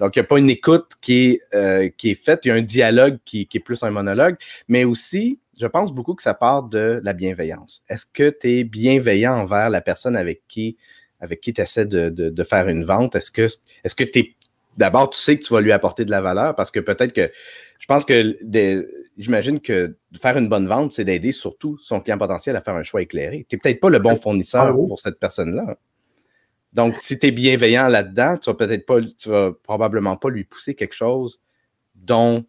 donc, 0.00 0.16
il 0.16 0.20
n'y 0.20 0.24
a 0.24 0.28
pas 0.28 0.38
une 0.38 0.50
écoute 0.50 0.92
qui 1.00 1.32
est, 1.32 1.40
euh, 1.54 1.88
qui 1.96 2.10
est 2.10 2.14
faite, 2.14 2.40
il 2.44 2.48
y 2.48 2.50
a 2.50 2.54
un 2.54 2.62
dialogue 2.62 3.18
qui, 3.24 3.48
est 3.52 3.60
plus 3.60 3.82
un 3.82 3.90
monologue, 3.90 4.36
mais 4.66 4.84
aussi, 4.84 5.38
je 5.60 5.66
pense 5.66 5.92
beaucoup 5.92 6.14
que 6.14 6.22
ça 6.22 6.32
part 6.32 6.62
de 6.62 7.00
la 7.02 7.12
bienveillance. 7.12 7.82
Est-ce 7.88 8.06
que 8.06 8.30
tu 8.30 8.60
es 8.60 8.64
bienveillant 8.64 9.34
envers 9.34 9.68
la 9.68 9.80
personne 9.80 10.16
avec 10.16 10.42
qui 10.48 10.76
avec 11.22 11.42
qui 11.42 11.52
tu 11.52 11.60
essaies 11.60 11.84
de, 11.84 12.44
faire 12.44 12.68
une 12.68 12.84
vente? 12.84 13.14
Est-ce 13.14 13.30
que 13.30 13.42
est-ce 13.84 13.94
que 13.94 14.04
tu 14.04 14.20
es 14.20 14.36
d'abord, 14.80 15.10
tu 15.10 15.18
sais 15.18 15.38
que 15.38 15.44
tu 15.44 15.52
vas 15.52 15.60
lui 15.60 15.72
apporter 15.72 16.04
de 16.04 16.10
la 16.10 16.20
valeur 16.20 16.56
parce 16.56 16.70
que 16.70 16.80
peut-être 16.80 17.12
que 17.12 17.30
je 17.78 17.86
pense 17.86 18.04
que 18.04 18.36
j'imagine 19.16 19.60
que 19.60 19.96
faire 20.20 20.36
une 20.36 20.48
bonne 20.48 20.66
vente, 20.66 20.92
c'est 20.92 21.04
d'aider 21.04 21.32
surtout 21.32 21.78
son 21.82 22.00
client 22.00 22.18
potentiel 22.18 22.56
à 22.56 22.62
faire 22.62 22.74
un 22.74 22.82
choix 22.82 23.02
éclairé. 23.02 23.46
Tu 23.48 23.54
n'es 23.54 23.60
peut-être 23.60 23.80
pas 23.80 23.90
le 23.90 23.98
bon 23.98 24.16
fournisseur 24.16 24.66
ah 24.68 24.72
pour 24.72 24.98
cette 24.98 25.20
personne-là. 25.20 25.76
Donc, 26.72 26.96
si 27.00 27.18
tu 27.18 27.26
es 27.26 27.30
bienveillant 27.30 27.88
là-dedans, 27.88 28.38
tu 28.38 28.48
vas 28.48 28.54
peut-être 28.54 28.86
pas, 28.86 29.00
tu 29.00 29.28
vas 29.28 29.52
probablement 29.62 30.16
pas 30.16 30.30
lui 30.30 30.44
pousser 30.44 30.74
quelque 30.74 30.94
chose 30.94 31.40
dont 31.94 32.44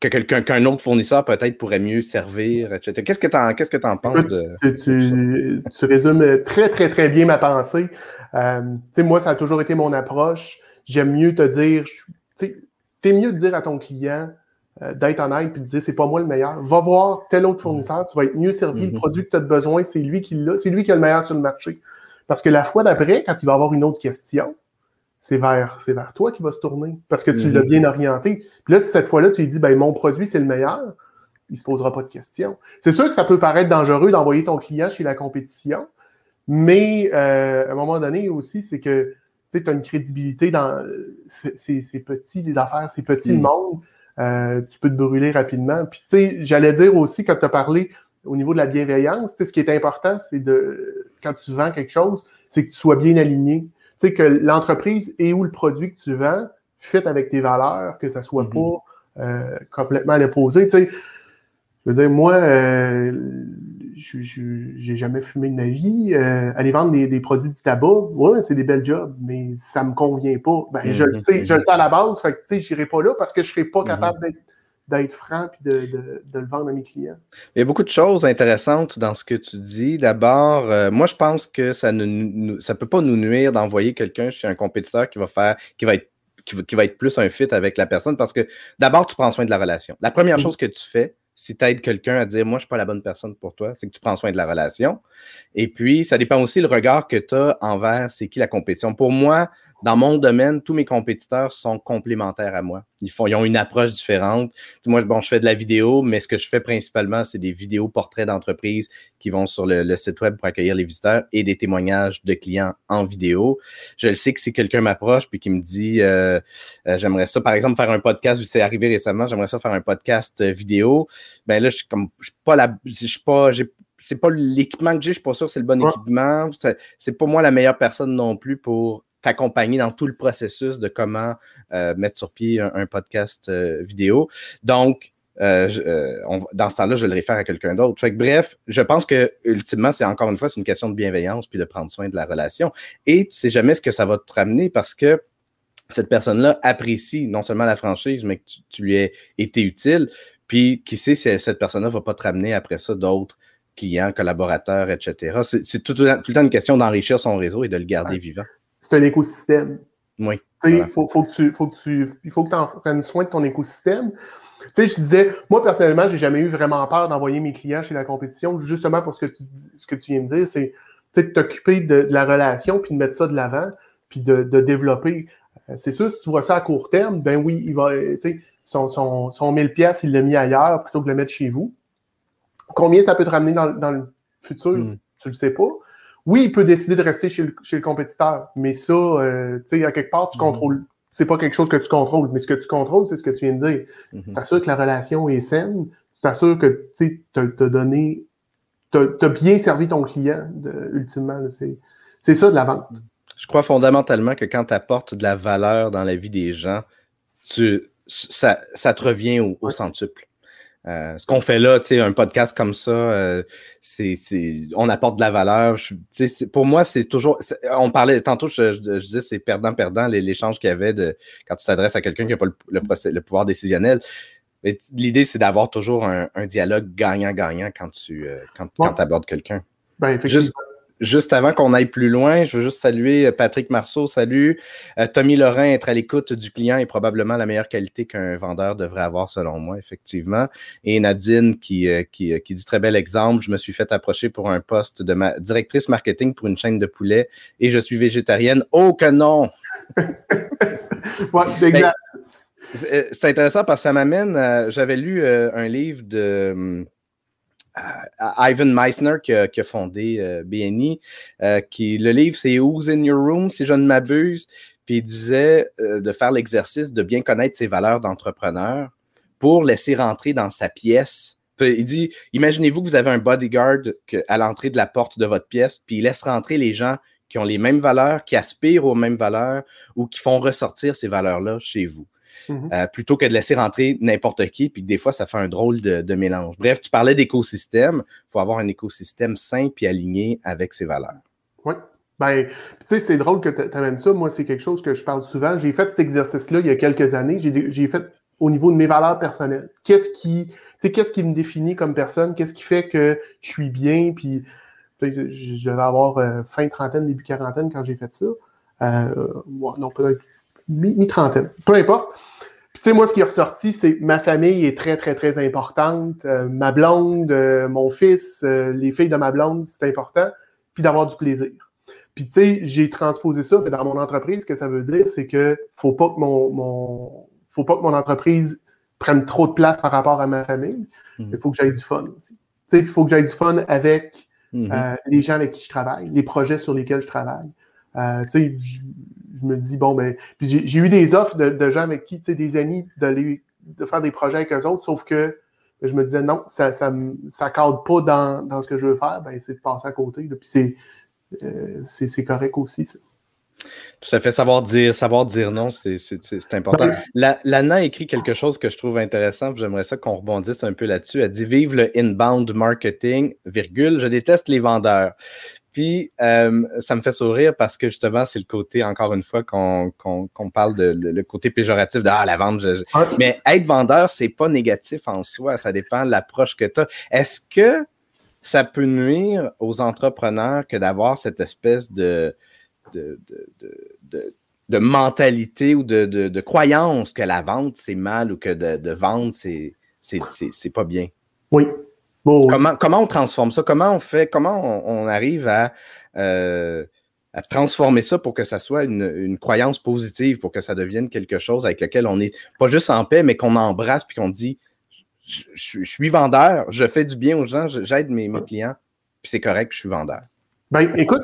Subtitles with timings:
[0.00, 3.02] que quelqu'un qu'un autre fournisseur peut-être pourrait mieux servir, etc.
[3.04, 7.08] Qu'est-ce que tu en, qu'est-ce que en penses de, tu, tu, résumes très, très, très
[7.08, 7.88] bien ma pensée.
[8.34, 8.62] Euh,
[8.98, 10.58] moi, ça a toujours été mon approche.
[10.84, 11.84] J'aime mieux te dire,
[12.38, 12.64] tu
[13.04, 14.30] es mieux de dire à ton client
[14.80, 16.62] euh, d'être honnête et de dire c'est pas moi le meilleur.
[16.62, 18.86] Va voir tel autre fournisseur, tu vas être mieux servi.
[18.86, 18.94] Le mm-hmm.
[18.96, 21.24] produit que tu as besoin, c'est lui qui l'a, c'est lui qui a le meilleur
[21.24, 21.80] sur le marché.
[22.26, 24.54] Parce que la fois d'après, quand il va avoir une autre question,
[25.20, 27.68] c'est vers, c'est vers toi qui va se tourner parce que tu l'as mhm.
[27.68, 28.44] bien orienté.
[28.64, 30.80] Puis là, cette fois-là, tu lui dis, ben, mon produit, c'est le meilleur,
[31.48, 32.56] il ne se posera pas de questions.
[32.80, 35.86] C'est sûr que ça peut paraître dangereux d'envoyer ton client chez la compétition,
[36.48, 39.14] mais euh, à un moment donné aussi, c'est que
[39.58, 40.84] tu as une crédibilité dans.
[41.28, 43.42] C'est petit, les affaires, c'est petit le mhm.
[43.42, 43.80] monde.
[44.18, 45.86] Euh, tu peux te brûler rapidement.
[45.86, 47.90] Puis, tu sais, j'allais dire aussi, quand tu as parlé
[48.24, 51.90] au niveau de la bienveillance, ce qui est important, c'est de, quand tu vends quelque
[51.90, 53.66] chose, c'est que tu sois bien aligné.
[54.00, 56.46] Tu sais, que l'entreprise et ou le produit que tu vends
[56.78, 58.74] fit avec tes valeurs, que ça soit mm-hmm.
[59.16, 60.68] pas euh, complètement à l'opposé.
[60.68, 60.90] Tu sais,
[61.84, 63.12] je veux dire, moi, euh,
[64.02, 66.14] j'ai jamais fumé de ma vie.
[66.14, 69.94] Euh, aller vendre des, produits du tabac, ouais, c'est des belles jobs, mais ça me
[69.94, 70.64] convient pas.
[70.72, 71.20] Ben, je le mm-hmm.
[71.20, 73.32] sais, je le sais à la base, fait que, tu sais, j'irai pas là parce
[73.32, 73.86] que je serai pas mm-hmm.
[73.86, 74.38] capable d'être
[74.88, 77.16] d'être franc et de, le vendre à mes clients.
[77.54, 79.96] Il y a beaucoup de choses intéressantes dans ce que tu dis.
[79.96, 84.30] D'abord, euh, moi, je pense que ça ne ça peut pas nous nuire d'envoyer quelqu'un
[84.30, 86.08] chez un compétiteur qui va faire, qui va être
[86.44, 88.48] qui va, être plus un fit avec la personne parce que
[88.80, 89.96] d'abord, tu prends soin de la relation.
[90.00, 92.60] La première chose que tu fais, si tu aides quelqu'un à dire Moi, je ne
[92.60, 95.00] suis pas la bonne personne pour toi, c'est que tu prends soin de la relation.
[95.54, 98.94] Et puis, ça dépend aussi le regard que tu as envers c'est qui la compétition.
[98.94, 99.50] Pour moi,
[99.82, 102.84] dans mon domaine, tous mes compétiteurs sont complémentaires à moi.
[103.00, 104.52] Ils, font, ils ont une approche différente.
[104.86, 107.52] Moi, bon, je fais de la vidéo, mais ce que je fais principalement, c'est des
[107.52, 111.56] vidéos portraits d'entreprise qui vont sur le, site web pour accueillir les visiteurs et des
[111.56, 113.58] témoignages de clients en vidéo.
[113.96, 116.40] Je le sais que si quelqu'un m'approche puis qui me dit euh,
[116.86, 119.80] euh, j'aimerais ça, par exemple, faire un podcast, c'est arrivé récemment, j'aimerais ça faire un
[119.80, 121.08] podcast euh, vidéo,
[121.46, 122.76] ben là, je suis comme je suis pas la.
[122.84, 123.50] Je suis pas.
[123.98, 126.50] C'est pas l'équipement que j'ai, je suis pas sûr que c'est le bon équipement.
[126.98, 130.88] C'est pas moi la meilleure personne non plus pour t'accompagner dans tout le processus de
[130.88, 131.34] comment
[131.72, 134.28] euh, mettre sur pied un, podcast euh, vidéo.
[134.62, 135.68] Donc, euh,
[136.52, 137.98] dans ce temps-là, je le réfère à quelqu'un d'autre.
[138.00, 141.46] Fait bref, je pense que ultimement, c'est encore une fois, c'est une question de bienveillance
[141.46, 142.72] puis de prendre soin de la relation.
[143.06, 145.22] Et tu sais jamais ce que ça va te ramener parce que
[145.88, 150.10] cette personne-là apprécie non seulement la franchise, mais que tu, lui aies été utile.
[150.46, 153.38] Puis, qui sait si cette personne-là ne va pas te ramener après ça d'autres
[153.74, 155.40] clients, collaborateurs, etc.
[155.62, 158.44] C'est tout, le temps une question d'enrichir son réseau et de le garder vivant
[158.82, 159.78] c'est un écosystème.
[160.18, 160.40] Oui.
[160.64, 163.30] Il faut, faut, que tu, faut que tu, il faut que en prennes soin de
[163.30, 164.12] ton écosystème.
[164.60, 167.94] Tu sais, je disais, moi personnellement, j'ai jamais eu vraiment peur d'envoyer mes clients chez
[167.94, 169.42] la compétition, justement pour ce que tu,
[169.76, 170.74] ce que tu viens de dire, c'est
[171.16, 173.70] de t'occuper de, la relation, puis de mettre ça de l'avant,
[174.08, 175.26] puis de, de développer.
[175.68, 178.18] Euh, c'est sûr, si tu vois ça à court terme, ben oui, il va, tu
[178.20, 181.32] sais, son, son, son 1000 pièces, il l'a mis ailleurs plutôt que de le mettre
[181.32, 181.74] chez vous.
[182.68, 184.72] Combien ça peut te ramener dans, dans le futur?
[184.72, 184.96] Hmm.
[185.18, 185.68] Tu le sais pas.
[186.24, 189.92] Oui, il peut décider de rester chez le, compétiteur, mais ça, euh, tu sais, à
[189.92, 190.44] quelque part, tu mhm.
[190.44, 190.84] contrôles.
[191.12, 193.30] C'est pas quelque chose que tu contrôles, mais ce que tu contrôles, c'est ce que
[193.30, 193.86] tu viens de dire.
[194.12, 194.22] Mhm.
[194.22, 198.24] Tu t'assures que la relation est saine, tu t'assures que tu as, donné,
[198.92, 200.48] tu as, bien servi ton client,
[200.92, 201.40] ultimement.
[202.22, 202.88] C'est ça de la vente.
[203.36, 206.82] Je crois fondamentalement que quand tu apportes de la valeur dans la vie des gens,
[207.42, 210.28] tu, ça, ça te revient au, au centuple.
[210.88, 213.44] Euh, ce qu'on fait là, tu sais, un podcast comme ça, euh,
[213.80, 214.16] c'est,
[214.74, 215.76] on apporte de la valeur.
[215.76, 217.38] Je, pour moi, c'est toujours.
[217.70, 221.16] On parlait tantôt, je, disais, c'est perdant-perdant l'échange qu'il y avait de
[221.46, 224.00] quand tu t'adresses à quelqu'un qui n'a pas le, le, pouvoir décisionnel.
[224.92, 229.62] L'idée, c'est d'avoir toujours un, dialogue gagnant-gagnant quand tu euh, quand, abordes quelqu'un.
[229.98, 230.52] Ben, Juste
[231.32, 234.06] avant qu'on aille plus loin, je veux juste saluer euh, Patrick Marceau.
[234.06, 234.60] Salut.
[234.98, 238.76] Euh, Tommy Lorrain, être à l'écoute du client est probablement la meilleure qualité qu'un vendeur
[238.76, 240.48] devrait avoir, selon moi, effectivement.
[240.84, 243.44] Et Nadine qui, euh, qui, qui, dit très bel exemple.
[243.44, 246.78] Je me suis fait approcher pour un poste de ma directrice marketing pour une chaîne
[246.78, 247.28] de poulet
[247.60, 248.64] et je suis végétarienne.
[248.72, 249.50] Oh que non!
[249.96, 251.96] ouais, exact.
[252.80, 254.70] Ben, c'est intéressant parce que ça m'amène.
[254.70, 256.86] J'avais lu un livre de hum,
[258.38, 261.00] Ivan Meissner qui a, fondé euh, BNI.
[261.42, 264.46] Euh, qui, le livre, c'est Who's in Your Room, si je ne m'abuse.
[264.84, 268.90] Puis il disait euh, de faire l'exercice de bien connaître ses valeurs d'entrepreneur
[269.38, 271.38] pour laisser rentrer dans sa pièce.
[271.60, 273.78] il dit Imaginez-vous que vous avez un bodyguard
[274.28, 276.96] à l'entrée de la porte de votre pièce, puis il laisse rentrer les gens
[277.28, 279.62] qui ont les mêmes valeurs, qui aspirent aux mêmes valeurs
[279.96, 282.06] ou qui font ressortir ces valeurs-là chez vous.
[282.48, 282.68] Mhm.
[282.72, 285.48] Euh, plutôt que de laisser rentrer n'importe qui, puis que des fois, ça fait un
[285.48, 286.56] drôle de, mélange.
[286.58, 288.02] Bref, tu parlais d'écosystème.
[288.06, 291.20] Il faut avoir un écosystème sain puis aligné avec ses valeurs.
[291.64, 291.74] Oui.
[292.18, 294.12] Ben, tu sais, c'est drôle que tu amènes ça.
[294.12, 295.58] Moi, c'est quelque chose que je parle souvent.
[295.58, 297.38] J'ai fait cet exercice-là il y a quelques années.
[297.38, 298.04] J'ai fait
[298.38, 299.70] au niveau de mes valeurs personnelles.
[299.82, 302.34] Qu'est-ce qui, qu'est-ce qui me définit comme personne?
[302.34, 304.12] Qu'est-ce qui fait que je suis bien?
[304.14, 304.44] Puis,
[305.00, 308.26] je devais avoir euh, fin trentaine, début quarantaine quand j'ai fait ça.
[308.82, 310.20] Euh, non, peut-être
[310.68, 311.50] mi-trentaine.
[311.64, 312.08] Peu importe
[312.82, 316.24] sais, moi, ce qui est ressorti, c'est ma famille est très, très, très importante.
[316.24, 320.30] Euh, ma blonde, euh, mon fils, euh, les filles de ma blonde, c'est important.
[320.74, 321.50] Puis d'avoir du plaisir.
[322.14, 324.40] Puis, tu sais, j'ai transposé ça dans mon entreprise.
[324.40, 327.82] Ce que ça veut dire, c'est que faut pas que mon, mon, faut pas que
[327.82, 328.60] mon entreprise
[328.98, 330.88] prenne trop de place par rapport à ma famille.
[331.18, 331.30] Mhm.
[331.32, 332.34] Il faut que j'aille du fun aussi.
[332.34, 332.36] Tu
[332.68, 334.96] sais, il faut que j'aille du fun avec mhm.
[335.06, 337.50] les gens avec qui je travaille, les projets sur lesquels je travaille.
[338.24, 338.56] tu sais,
[339.34, 342.26] je me dis, bon, ben, puis j'ai eu des offres de, gens avec qui, tu
[342.26, 345.38] sais, des amis, d'aller de faire des projets avec eux autres, sauf que
[345.82, 349.22] je me disais, non, ça ne ça, cadre pas dans, ce que je veux faire,
[349.22, 350.28] ben, c'est de passer à côté.
[350.28, 350.76] puis
[351.42, 352.98] euh, c'est correct aussi, ça.
[354.00, 354.32] Tout à fait.
[354.32, 355.98] Savoir dire, savoir dire non, c'est
[356.52, 356.90] important.
[357.14, 359.54] La, Lana écrit quelque chose que je trouve intéressant.
[359.54, 361.22] J'aimerais ça qu'on rebondisse un peu là-dessus.
[361.22, 365.12] Elle dit Vive le inbound marketing, virgule, je déteste les vendeurs.
[365.72, 369.42] Puis, euh, ça me fait sourire parce que justement, c'est le côté, encore une fois,
[369.42, 369.92] qu'on
[370.52, 372.62] parle de le, côté péjoratif de ah, la vente.
[373.18, 375.56] Mais être vendeur, c'est pas négatif en soi.
[375.56, 376.88] Ça dépend de l'approche que tu as.
[377.10, 377.86] Est-ce que
[378.42, 382.36] ça peut nuire aux entrepreneurs que d'avoir cette espèce de,
[382.92, 383.18] de,
[384.10, 384.34] de,
[384.68, 389.32] de, mentalité ou de, de, croyance que la vente, c'est mal ou que de, vendre,
[389.32, 391.06] c'est pas bien?
[391.50, 391.66] Oui,
[392.24, 393.62] Comment, comment on transforme ça?
[393.62, 395.72] Comment on fait, comment on, arrive à,
[396.16, 396.84] euh,
[397.32, 401.08] à, transformer ça pour que ça soit une, une, croyance positive, pour que ça devienne
[401.08, 404.28] quelque chose avec lequel on est pas juste en paix, mais qu'on embrasse puis qu'on
[404.28, 404.58] dit
[405.24, 408.74] je, suis vendeur, je fais du bien aux gens, j'aide mes, mes, clients,
[409.22, 410.22] puis c'est correct, je suis vendeur.
[410.70, 411.22] Ben, écoute,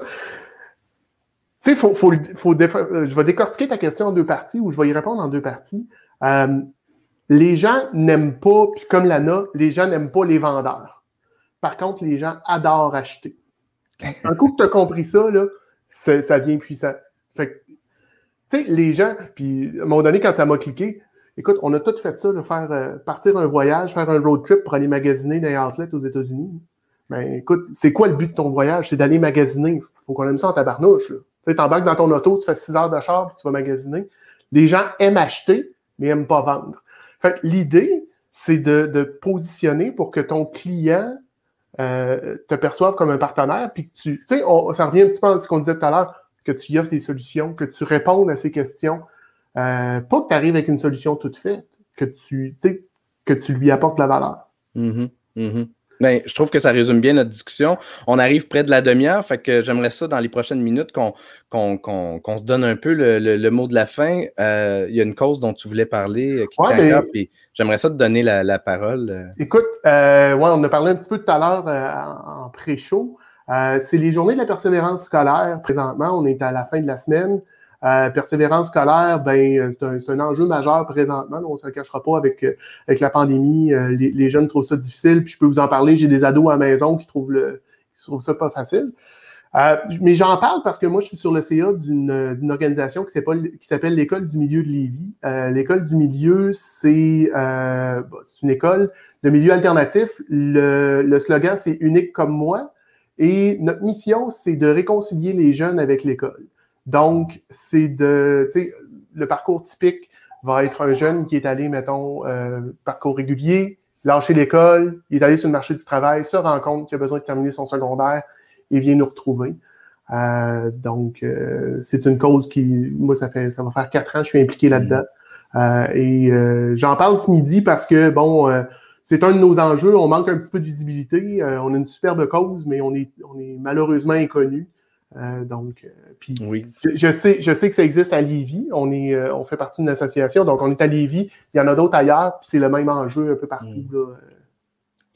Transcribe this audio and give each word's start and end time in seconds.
tu 1.63 1.71
sais, 1.71 1.77
faut, 1.77 1.95
faut, 1.95 2.13
faut 2.37 2.55
euh, 2.55 3.07
je 3.07 3.15
vais 3.15 3.25
décortiquer 3.25 3.69
ta 3.69 3.79
question 3.79 4.07
en 4.07 4.13
deux 4.13 4.27
parties 4.27 4.61
ou 4.61 4.71
je 4.71 4.81
vais 4.81 4.89
y 4.89 4.93
répondre 4.93 5.21
en 5.21 5.29
deux 5.29 5.43
parties. 5.43 5.89
Euh, 6.23 6.61
les 7.29 7.57
gens 7.57 7.89
n'aiment 7.93 8.39
pas, 8.39 8.67
puis 8.75 8.85
comme 8.89 9.05
Lana, 9.05 9.45
les 9.55 9.71
gens 9.71 9.87
n'aiment 9.87 10.11
pas 10.11 10.25
les 10.25 10.39
vendeurs. 10.39 11.05
Par 11.61 11.77
contre, 11.77 12.05
les 12.05 12.17
gens 12.17 12.37
adorent 12.47 12.95
acheter. 12.95 13.37
Un 14.25 14.35
coup 14.35 14.53
que 14.53 14.57
tu 14.57 14.63
as 14.63 14.69
compris 14.69 15.05
ça, 15.05 15.31
là, 15.31 15.47
ça 15.89 16.39
devient 16.41 16.59
puissant. 16.59 16.95
Fait 17.37 17.63
tu 18.51 18.57
sais, 18.57 18.63
les 18.67 18.95
gens, 18.95 19.15
puis 19.35 19.79
à 19.79 19.83
un 19.83 19.87
moment 19.87 20.03
donné, 20.03 20.21
quand 20.21 20.35
ça 20.35 20.47
m'a 20.47 20.57
cliqué, 20.57 21.03
écoute, 21.37 21.59
on 21.63 21.75
a 21.75 21.81
tout 21.81 21.95
fait 21.99 22.17
ça, 22.17 22.33
de 22.33 22.41
faire 22.43 22.73
euh, 22.73 22.97
partir 22.97 23.37
un 23.37 23.47
voyage, 23.47 23.93
faire 23.93 24.09
un 24.09 24.21
road 24.21 24.43
trip 24.45 24.65
pour 24.65 24.75
aller 24.75 24.89
magasiner 24.89 25.39
dans 25.39 25.49
les 25.49 25.59
outlets 25.59 25.95
aux 25.95 26.01
États-Unis. 26.01 26.51
Ben, 27.11 27.35
écoute, 27.35 27.67
c'est 27.75 27.93
quoi 27.93 28.09
le 28.09 28.17
but 28.17 28.29
de 28.29 28.35
ton 28.35 28.51
voyage? 28.51 28.89
C'est 28.89 28.97
d'aller 28.97 29.19
magasiner. 29.19 29.83
Faut 30.07 30.15
qu'on 30.15 30.29
aime 30.29 30.39
ça 30.39 30.49
en 30.49 30.53
tabarnouche, 30.55 31.11
là. 31.11 31.17
Tu 31.19 31.53
sais, 31.53 31.57
t'embarques 31.57 31.85
dans 31.85 31.95
ton 31.95 32.11
auto, 32.11 32.39
tu 32.39 32.47
fais 32.47 32.55
six 32.55 32.75
heures 32.75 32.91
de 32.91 33.01
char, 33.01 33.29
puis 33.29 33.37
tu 33.41 33.47
vas 33.47 33.53
magasiner. 33.53 34.09
Les 34.53 34.67
gens 34.67 34.85
aiment 34.99 35.17
acheter, 35.19 35.71
mais 35.99 36.09
aiment 36.09 36.27
pas 36.27 36.41
vendre. 36.43 36.83
Fait 37.21 37.39
l'idée, 37.43 38.09
c'est 38.31 38.59
de, 38.59 39.19
positionner 39.21 39.91
pour 39.93 40.11
que 40.11 40.21
ton 40.21 40.47
client 40.47 41.17
euh, 41.81 42.37
te 42.49 42.55
perçoive 42.55 42.95
comme 42.95 43.11
un 43.11 43.19
partenaire, 43.19 43.71
puis 43.73 43.89
que 43.89 43.95
tu, 43.95 44.25
tu 44.29 44.39
sais, 44.39 44.43
ça 44.75 44.87
revient 44.87 45.03
un 45.03 45.09
petit 45.09 45.21
peu 45.21 45.29
à 45.29 45.39
ce 45.39 45.49
qu'on 45.49 45.59
disait 45.59 45.79
tout 45.79 45.85
à 45.85 45.91
l'heure, 45.91 46.15
que 46.45 46.53
tu 46.53 46.79
offres 46.79 46.91
des 46.91 47.01
solutions, 47.01 47.55
que 47.55 47.65
tu 47.65 47.85
répondes 47.85 48.31
à 48.31 48.37
ces 48.37 48.51
questions. 48.51 49.03
Euh, 49.57 50.01
pas 50.01 50.23
que 50.23 50.29
tu 50.29 50.35
arrives 50.35 50.55
avec 50.55 50.69
une 50.69 50.79
solution 50.79 51.17
toute 51.17 51.37
faite, 51.37 51.67
que 51.97 52.05
tu, 52.05 52.57
que 53.25 53.33
tu 53.33 53.55
lui 53.55 53.71
apportes 53.71 53.99
la 53.99 54.07
valeur. 54.07 54.49
Mm-hmm. 54.77 55.11
Mm-hmm. 55.37 55.69
Ben, 56.01 56.21
je 56.25 56.35
trouve 56.35 56.51
que 56.51 56.59
ça 56.59 56.71
résume 56.71 57.01
bien 57.01 57.15
notre 57.15 57.31
discussion. 57.31 57.77
On 58.07 58.19
arrive 58.19 58.49
près 58.49 58.63
de 58.63 58.71
la 58.71 58.83
demi-heure, 58.83 59.25
fait 59.25 59.39
que 59.39 59.63
j'aimerais 59.63 59.91
ça 59.91 60.07
dans 60.07 60.19
les 60.19 60.29
prochaines 60.29 60.63
minutes 60.63 60.93
qu'on 60.93 61.15
qu'on 61.51 62.39
se 62.39 62.45
donne 62.45 62.63
un 62.65 62.77
peu 62.77 62.93
le, 62.93 63.51
mot 63.51 63.67
de 63.67 63.75
la 63.75 63.87
fin. 63.87 64.25
Euh, 64.39 64.87
il 64.89 64.97
y 64.97 65.01
a 65.01 65.05
une 65.05 65.15
cause 65.15 65.41
dont 65.41 65.55
tu 65.55 65.67
voulais 65.67 65.87
parler 65.87 66.41
euh, 66.41 66.47
qui 66.47 66.63
tient 66.63 66.99
à 66.99 67.03
puis 67.03 67.31
j'aimerais 67.55 67.79
ça 67.79 67.89
te 67.89 67.95
donner 67.95 68.23
la, 68.23 68.59
parole. 68.59 69.11
Euh. 69.11 69.43
Écoute, 69.43 69.67
ouais, 69.85 70.37
on 70.37 70.63
a 70.63 70.69
parlé 70.69 70.91
un 70.91 70.97
petit 70.97 71.09
peu 71.09 71.19
tout 71.19 71.31
à 71.31 71.39
l'heure 71.39 71.67
en, 71.67 72.51
pré-show. 72.51 73.17
C'est 73.49 73.99
les 73.99 74.13
journées 74.13 74.35
de 74.35 74.39
la 74.39 74.47
persévérance 74.47 75.05
scolaire 75.05 75.61
présentement. 75.63 76.19
On 76.19 76.27
est 76.27 76.43
à 76.43 76.53
la 76.53 76.65
fin 76.67 76.81
de 76.81 76.87
la 76.87 76.97
semaine. 76.97 77.41
Euh, 77.85 78.11
persévérance 78.11 78.69
scolaire, 78.69 79.23
ben, 79.23 79.71
c'est 79.73 80.11
un, 80.11 80.21
enjeu 80.21 80.47
majeur 80.47 80.85
présentement. 80.87 81.41
On 81.47 81.53
ne 81.53 81.59
se 81.59 81.69
cachera 81.69 82.03
pas 82.03 82.17
avec, 82.17 82.43
euh, 82.43 82.57
avec 82.89 83.01
la 83.01 83.11
pandémie. 83.11 83.73
Euh, 83.73 83.89
les, 83.97 84.31
jeunes 84.31 84.49
trouvent 84.49 84.65
ça 84.65 84.77
difficile. 84.77 85.23
Puis 85.23 85.35
je 85.35 85.39
peux 85.39 85.47
vous 85.47 85.61
en 85.61 85.69
parler. 85.69 85.97
J'ai 85.97 86.09
des 86.09 86.25
ados 86.25 86.49
à 86.49 86.53
la 86.53 86.59
maison 86.59 86.97
qui 86.97 87.07
trouvent, 87.07 87.31
le, 87.31 87.63
qui 87.95 88.03
trouvent 88.03 88.23
ça 88.23 88.35
pas 88.35 88.51
facile. 88.51 88.93
Euh, 89.55 89.77
mais 90.01 90.15
j'en 90.15 90.37
parle 90.37 90.61
parce 90.63 90.79
que 90.79 90.87
moi, 90.87 91.01
je 91.01 91.07
suis 91.07 91.17
sur 91.17 91.33
le 91.33 91.41
CA 91.41 91.73
d'une 91.73 92.51
organisation 92.51 93.05
qui 93.05 93.13
s'appelle 93.13 93.95
l'École 93.95 94.29
du 94.29 94.37
milieu 94.37 94.63
de 94.63 94.69
Lévis. 94.69 95.15
Euh, 95.25 95.51
L'École 95.51 95.85
du 95.85 95.97
milieu, 95.97 96.53
c'est 96.53 97.31
euh, 97.35 98.03
une 98.43 98.51
école 98.51 98.93
de 99.23 99.31
milieu 99.31 99.53
alternatif. 99.53 100.21
Le, 100.29 101.03
le 101.03 101.19
slogan, 101.19 101.57
c'est 101.57 101.79
unique 101.81 102.13
comme 102.13 102.33
moi. 102.33 102.75
Et 103.19 103.59
notre 103.61 103.83
mission, 103.83 104.31
c'est 104.31 104.57
de 104.57 104.67
réconcilier 104.67 105.33
les 105.33 105.53
jeunes 105.53 105.79
avec 105.79 106.05
l'école. 106.05 106.47
Donc, 106.89 107.43
c'est 107.51 107.89
de, 107.89 108.49
tu 108.53 108.61
sais, 108.61 108.75
le 109.15 109.29
parcours 109.29 109.63
typique 109.63 110.11
va 110.43 110.65
être 110.65 110.83
un 110.83 110.95
jeune 110.95 111.27
qui 111.27 111.37
est 111.37 111.47
allé, 111.47 111.69
mettons, 111.69 112.27
euh, 112.27 112.61
parcours 112.85 113.17
régulier, 113.17 113.79
lâcher 114.05 114.35
l'école, 114.35 115.01
il 115.11 115.19
est 115.19 115.23
allé 115.23 115.37
sur 115.37 115.49
le 115.49 115.53
marché 115.53 115.75
du 115.75 115.85
travail, 115.85 116.25
se 116.25 116.37
rend 116.37 116.59
compte 116.61 116.89
qu'il 116.89 116.97
a 116.97 116.99
besoin 116.99 117.19
de 117.19 117.25
terminer 117.25 117.51
son 117.51 117.67
secondaire, 117.67 118.23
et 118.71 118.81
vient 118.81 118.95
nous 118.95 119.05
retrouver. 119.07 119.55
Euh, 120.11 120.71
donc, 120.71 121.23
euh, 121.23 121.81
c'est 121.83 122.07
une 122.07 122.19
cause 122.19 122.49
qui, 122.49 122.65
moi, 122.65 123.15
ça 123.15 123.29
fait, 123.29 123.51
ça 123.51 123.63
va 123.63 123.71
faire 123.71 123.91
quatre 123.91 124.17
ans 124.17 124.21
que 124.21 124.25
je 124.25 124.31
suis 124.31 124.41
impliqué 124.41 124.69
là-dedans. 124.69 125.05
Euh, 125.55 125.87
et 125.95 126.77
j'en 126.77 126.97
parle 126.97 127.19
ce 127.19 127.31
midi 127.31 127.63
parce 127.63 127.87
que, 127.87 128.11
bon, 128.11 128.51
c'est 129.05 129.23
un 129.23 129.33
de 129.33 129.39
nos 129.39 129.59
enjeux. 129.59 129.97
On 129.97 130.09
manque 130.09 130.29
un 130.29 130.39
petit 130.39 130.51
peu 130.51 130.61
de 130.61 130.65
visibilité. 130.65 131.43
on 131.43 131.75
a 131.75 131.77
une 131.77 131.85
superbe 131.85 132.27
cause, 132.27 132.65
mais 132.67 132.81
on 132.81 132.95
est, 132.95 133.11
on 133.29 133.39
est 133.39 133.59
malheureusement 133.61 134.15
inconnu. 134.15 134.69
Donc, 135.15 135.87
puis 136.21 136.35
oui. 136.41 136.67
je, 136.95 137.11
sais, 137.11 137.41
je 137.41 137.55
sais 137.55 137.71
que 137.71 137.75
ça 137.75 137.83
existe 137.83 138.13
à 138.13 138.21
Lévis. 138.21 138.69
On 138.73 138.93
est, 138.93 139.17
on 139.31 139.45
fait 139.45 139.57
partie 139.57 139.81
d'une 139.81 139.89
association, 139.89 140.45
donc 140.45 140.61
on 140.61 140.71
est 140.71 140.83
à 140.83 140.87
Lévis. 140.87 141.31
Il 141.55 141.59
y 141.59 141.61
en 141.61 141.67
a 141.67 141.75
d'autres 141.75 141.95
ailleurs, 141.95 142.39
puis 142.41 142.49
c'est 142.51 142.59
le 142.59 142.69
même 142.69 142.89
enjeu 142.89 143.33
un 143.33 143.37
peu 143.37 143.47
partout. 143.47 143.87
Mm. 143.91 143.93
Là, 143.93 144.17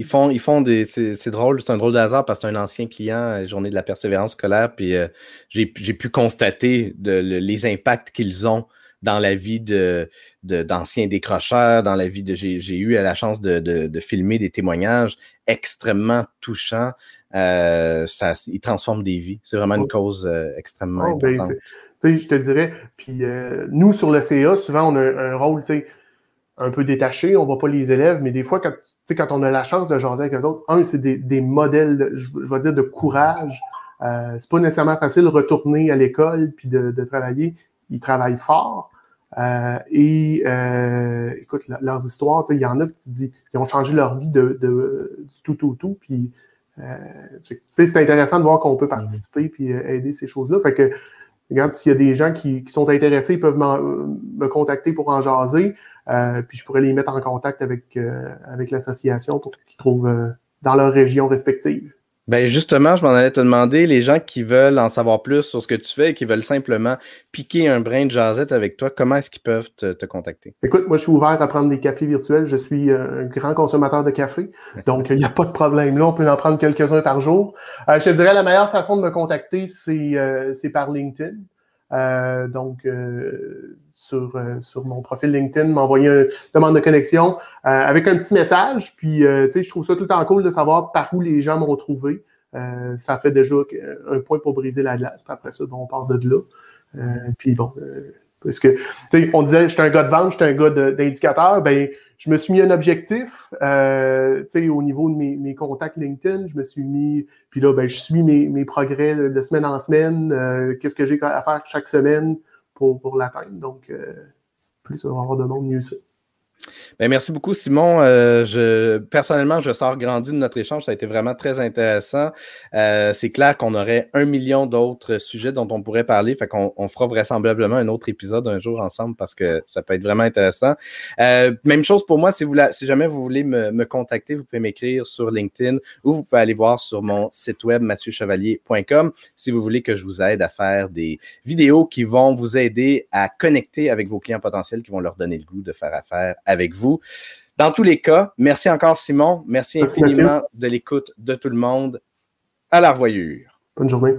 ils 0.03 0.07
font, 0.07 0.31
ils 0.31 0.41
font 0.41 0.61
des. 0.63 0.85
C'est 0.85 1.31
drôle, 1.31 1.63
c'est 1.63 1.71
un 1.71 1.77
drôle 1.77 1.93
de 1.93 1.99
hasard 1.99 2.25
parce 2.25 2.41
que 2.41 2.49
c'est 2.49 2.55
un 2.55 2.61
ancien 2.61 2.87
client, 2.89 3.19
euh, 3.19 3.47
Journée 3.47 3.71
de 3.71 3.75
la 3.75 3.85
persévérance 3.85 4.33
scolaire, 4.33 4.75
puis 4.75 4.97
euh, 4.97 5.07
j'ai 5.49 5.67
pu 5.67 6.11
constater 6.11 6.95
les 6.99 7.67
impacts 7.67 8.11
qu'ils 8.11 8.47
ont 8.49 8.67
dans 9.03 9.19
la 9.19 9.35
vie 9.35 9.61
de 9.61 10.09
d'anciens 10.43 11.07
décrocheurs, 11.07 11.83
dans 11.83 11.95
la 11.95 12.09
vie 12.09 12.23
de. 12.23 12.35
J'ai 12.35 12.77
eu 12.77 12.93
la 12.93 13.15
chance 13.15 13.41
de, 13.41 14.01
filmer 14.01 14.39
des 14.39 14.51
témoignages 14.51 15.17
extrêmement 15.47 16.25
touchants. 16.41 16.93
Euh, 17.35 18.07
ça, 18.07 18.35
ils 18.47 18.61
transforment 18.61 19.03
des 19.03 19.19
vies. 19.19 19.41
C'est 19.43 19.57
vraiment 19.57 19.77
une 19.77 19.89
cause 19.89 20.29
extrêmement 20.57 21.13
oh, 21.15 21.17
ben, 21.17 21.41
importante. 21.41 21.57
je 22.03 22.29
te 22.29 22.35
dirais, 22.35 22.73
puis 22.97 23.23
nous, 23.71 23.93
sur 23.93 24.11
le 24.11 24.21
CA, 24.21 24.57
souvent, 24.57 24.93
on 24.93 24.97
a 24.97 25.01
un, 25.01 25.37
rôle 25.37 25.63
un 26.59 26.71
peu 26.71 26.85
détaché. 26.85 27.37
On 27.37 27.43
ne 27.43 27.47
voit 27.47 27.59
pas 27.59 27.69
les 27.69 27.91
élèves, 27.91 28.21
mais 28.21 28.33
des 28.33 28.45
fois, 28.45 28.61
quand 28.61 28.73
quand 29.15 29.29
on 29.31 29.43
a 29.43 29.51
la 29.51 29.63
chance 29.63 29.89
de 29.89 29.99
jaser 29.99 30.23
avec 30.23 30.33
les 30.33 30.45
autres, 30.45 30.63
un, 30.69 30.85
c'est 30.85 30.99
des, 30.99 31.41
modèles, 31.41 32.13
je, 32.15 32.29
vais 32.49 32.61
dire, 32.61 32.75
de 32.75 32.83
courage. 32.83 33.61
Euh, 34.03 34.37
c'est 34.39 34.51
pas 34.51 34.59
nécessairement 34.59 34.97
facile 34.97 35.23
de 35.23 35.29
retourner 35.29 35.91
à 35.91 35.97
l'école 35.97 36.53
puis 36.57 36.69
de, 36.69 37.05
travailler. 37.05 37.55
Ils 37.91 38.01
travaillent 38.01 38.39
fort. 38.39 38.91
Euh, 39.39 39.79
et 39.91 40.43
euh, 40.47 41.33
écoute, 41.41 41.63
leurs 41.81 42.05
histoires, 42.05 42.45
il 42.51 42.59
y 42.59 42.67
en 42.67 42.81
a 42.81 42.87
qui 42.87 43.11
disent, 43.11 43.33
ils 43.55 43.59
ont 43.59 43.65
changé 43.65 43.95
leur 43.95 44.19
vie 44.19 44.29
de, 44.29 44.59
du 44.61 45.43
tout, 45.43 45.55
tout, 45.55 45.77
tout. 45.79 45.97
Puis 46.01 46.31
euh, 46.31 46.52
c'est 47.69 47.97
intéressant 47.97 48.39
de 48.39 48.45
voir 48.45 48.61
qu'on 48.61 48.77
peut 48.77 48.89
participer 48.89 49.49
puis 49.49 49.71
aider 49.71 50.13
ces 50.13 50.27
choses-là. 50.27 50.59
Fait 50.61 50.73
que 50.73 50.91
regarde, 51.51 51.75
s'il 51.75 51.93
y 51.93 51.95
a 51.95 51.99
des 51.99 52.15
gens 52.15 52.33
qui, 52.33 52.65
qui 52.65 52.73
sont 52.73 52.89
intéressés, 52.89 53.35
ils 53.35 53.41
peuvent 53.41 53.59
me 53.59 54.47
contacter 54.49 54.93
pour 54.93 55.09
en 55.09 55.21
jaser. 55.21 55.75
Euh, 56.09 56.43
puis 56.43 56.59
je 56.59 56.65
pourrais 56.65 56.81
les 56.81 56.93
mettre 56.93 57.13
en 57.13 57.21
contact 57.21 57.63
avec, 57.63 57.97
euh, 57.97 58.35
avec 58.45 58.71
l'association 58.71 59.39
pour 59.39 59.53
qu'ils 59.53 59.77
trouvent 59.77 60.09
euh, 60.09 60.31
dans 60.63 60.75
leur 60.75 60.93
région 60.93 61.29
respective. 61.29 61.93
Ben 62.29 62.47
justement, 62.47 62.95
je 62.95 63.03
m'en 63.03 63.11
allais 63.11 63.33
te 63.33 63.41
demander, 63.41 63.87
les 63.87 64.01
gens 64.01 64.21
qui 64.21 64.45
veulent 64.45 64.79
en 64.79 64.89
savoir 64.89 65.23
plus 65.23 65.43
sur 65.43 65.61
ce 65.61 65.67
que 65.67 65.75
tu 65.75 65.93
fais 65.93 66.11
et 66.11 66.15
qui 66.15 66.25
veulent 66.25 66.45
simplement 66.45 66.97
piquer 67.33 67.69
un 67.69 67.81
brin 67.81 68.07
de 68.07 68.13
jasette 68.13 68.53
avec 68.53 68.77
toi, 68.77 68.91
comment 68.91 69.17
est-ce 69.17 69.29
qu'ils 69.29 69.43
peuvent 69.43 69.71
te, 69.77 70.07
contacter? 70.07 70.55
Écoute, 70.63 70.87
moi 70.87 70.99
je 70.99 71.03
suis 71.03 71.11
ouvert 71.11 71.43
à 71.43 71.49
prendre 71.49 71.69
des 71.69 71.81
cafés 71.81 72.07
virtuels. 72.07 72.47
Je 72.47 72.57
suis 72.57 72.93
un 72.93 73.25
grand 73.25 73.55
consommateur 73.55 74.05
de 74.05 74.11
café, 74.11 74.51
donc 74.87 75.11
il 75.11 75.17
n'y 75.17 75.25
a 75.25 75.31
pas 75.31 75.45
de 75.45 75.53
problème. 75.53 75.99
Là, 75.99 76.07
on 76.07 76.13
peut 76.13 76.29
en 76.29 76.37
prendre 76.37 76.59
quelques-uns 76.59 77.03
par 77.03 77.21
jour. 77.21 77.55
je 77.89 78.05
te 78.05 78.11
dirais 78.11 78.35
la 78.35 78.45
meilleure 78.45 78.71
façon 78.71 78.97
de 78.97 79.03
me 79.03 79.11
contacter, 79.11 79.67
c'est 79.67 80.71
par 80.73 80.93
LinkedIn. 80.93 81.37
Euh, 81.93 82.49
donc, 82.49 82.87
euh, 82.87 83.79
sur, 83.95 84.35
euh, 84.37 84.61
sur 84.61 84.85
mon 84.85 85.03
profil 85.03 85.31
LinkedIn, 85.31 85.69
m'envoyer 85.69 86.09
une 86.09 86.29
demande 86.55 86.75
de 86.75 86.81
connexion 86.81 87.39
avec 87.63 88.09
un 88.09 88.17
petit 88.17 88.35
message. 88.35 88.97
Puis, 88.97 89.19
tu 89.19 89.53
sais, 89.53 89.63
je 89.63 89.71
trouve 89.71 89.85
ça 89.85 89.95
tout 89.95 90.03
le 90.03 90.09
temps 90.09 90.25
cool 90.25 90.43
de 90.43 90.51
savoir 90.51 90.93
par 90.93 91.13
où 91.13 91.21
les 91.21 91.41
gens 91.41 91.59
m'ont 91.59 91.77
trouvé. 91.77 92.25
ça 92.99 93.19
fait 93.19 93.31
déjà 93.31 93.57
un 94.11 94.21
point 94.21 94.39
pour 94.39 94.55
briser 94.55 94.83
la 94.83 94.97
glace. 94.97 95.23
Puis 95.23 95.33
après 95.33 95.53
ça, 95.53 95.65
bon, 95.67 95.83
on 95.83 95.87
part 95.87 96.07
de 96.07 96.29
là. 96.29 96.41
puis 97.39 97.55
bon, 97.55 97.73
parce 98.45 98.61
que, 98.61 98.77
on 99.33 99.43
disait, 99.43 99.69
j'étais 99.69 99.83
un 99.83 99.91
gars 99.91 100.05
de 100.05 100.11
vente, 100.11 100.33
j'étais 100.33 100.45
un 100.45 100.53
gars 100.53 100.71
d'indicateur. 100.93 101.63
Ben, 101.63 101.89
je 102.19 102.31
me 102.31 102.37
suis 102.37 102.53
mis 102.53 102.61
un 102.61 102.71
objectif, 102.71 103.53
euh, 103.63 104.45
au 104.55 104.83
niveau 104.83 105.11
de 105.11 105.15
mes, 105.15 105.55
contacts 105.55 105.97
LinkedIn. 105.97 106.47
Je 106.47 106.57
me 106.57 106.63
suis 106.63 106.85
mis, 106.85 107.27
puis 107.51 107.61
là, 107.61 107.73
ben, 107.73 107.89
je 107.89 107.99
suis 107.99 108.23
mes, 108.23 108.49
mes 108.49 108.65
progrès 108.65 109.17
de 109.17 109.43
semaine 109.43 109.65
en 109.65 109.79
semaine. 109.81 110.33
Euh, 110.33 110.75
qu'est-ce 110.81 110.95
que 110.95 111.07
j'ai 111.07 111.19
à 111.23 111.43
faire 111.43 111.63
chaque 111.67 111.89
semaine 111.89 112.37
pour, 112.75 113.01
pour 113.01 113.17
l'atteindre. 113.17 113.53
Donc, 113.53 113.91
euh, 113.91 114.13
plus 114.83 114.99
ça 114.99 115.09
va 115.09 115.21
avoir 115.21 115.37
de 115.37 115.45
monde, 115.45 115.67
mieux 115.67 115.81
ça. 115.81 115.97
Ben, 116.99 117.09
merci 117.09 117.33
beaucoup, 117.33 117.55
Simon. 117.55 117.99
Euh, 118.03 119.01
personnellement, 119.11 119.61
je 119.61 119.73
sors 119.73 119.97
grandi 119.97 120.31
de 120.31 120.37
notre 120.37 120.59
échange. 120.59 120.85
Ça 120.85 120.93
a 120.93 120.95
été 120.95 121.07
vraiment 121.07 121.35
très 121.35 121.59
intéressant. 121.61 122.31
Euh, 122.75 123.13
c'est 123.13 123.31
clair 123.31 123.57
qu'on 123.57 123.75
aurait 123.75 124.09
un 124.13 124.25
million 124.25 124.67
d'autres 124.67 125.19
sujets 125.19 125.53
dont 125.53 125.67
on 125.71 125.83
pourrait 125.83 126.05
parler. 126.05 126.35
Fait 126.35 126.47
qu'on 126.47 126.73
on 126.77 126.89
fera 126.89 127.07
vraisemblablement 127.07 127.77
un 127.77 127.89
autre 127.89 128.09
épisode 128.09 128.47
un 128.47 128.61
jour 128.61 128.81
ensemble 128.81 129.17
parce 129.17 129.35
que 129.35 129.63
ça 129.67 129.83
peut 129.83 129.95
être 129.95 130.03
vraiment 130.03 130.23
intéressant. 130.23 130.75
Euh, 131.21 131.55
même 131.65 131.83
chose 131.83 132.05
pour 132.07 132.19
moi, 132.19 132.33
si, 132.33 132.47
jamais 132.87 133.07
vous 133.07 133.23
voulez 133.23 133.45
me, 133.45 133.85
contacter, 133.85 134.37
vous 134.37 134.45
pouvez 134.45 134.61
m'écrire 134.61 135.07
sur 135.07 135.31
LinkedIn 135.31 135.79
ou 136.05 136.13
vous 136.13 136.23
pouvez 136.23 136.41
aller 136.41 136.55
voir 136.55 136.79
sur 136.79 137.03
mon 137.03 137.29
site 137.33 137.65
web 137.65 137.83
mathieuchevalier.com 137.83 139.13
si 139.35 139.51
vous 139.51 139.61
voulez 139.61 139.83
que 139.83 139.97
je 139.97 140.05
vous 140.05 140.23
aide 140.23 140.41
à 140.41 140.49
faire 140.49 140.89
des 140.89 141.19
vidéos 141.45 141.85
qui 141.85 142.05
vont 142.05 142.35
vous 142.35 142.57
aider 142.57 143.09
à 143.11 143.29
connecter 143.29 143.91
avec 143.91 144.09
vos 144.09 144.21
clients 144.21 144.41
potentiels 144.41 144.83
qui 144.83 144.93
vont 144.93 145.01
leur 145.01 145.17
donner 145.17 145.37
le 145.37 145.45
goût 145.45 145.63
de 145.63 145.73
faire 145.73 145.93
affaire 145.95 146.37
avec 146.53 146.75
vous. 146.75 147.01
Dans 147.57 147.73
tous 147.73 147.83
les 147.83 148.01
cas, 148.01 148.33
merci 148.39 148.71
encore, 148.71 148.97
Simon. 148.97 149.45
Merci, 149.47 149.83
infiniment 149.83 150.43
de 150.55 150.67
l'écoute 150.69 151.13
de 151.19 151.35
tout 151.35 151.49
le 151.49 151.57
monde. 151.57 152.01
À 152.71 152.81
la 152.81 152.93
revoyure. 152.93 153.61
Bonne 153.77 153.89
journée. 153.89 154.15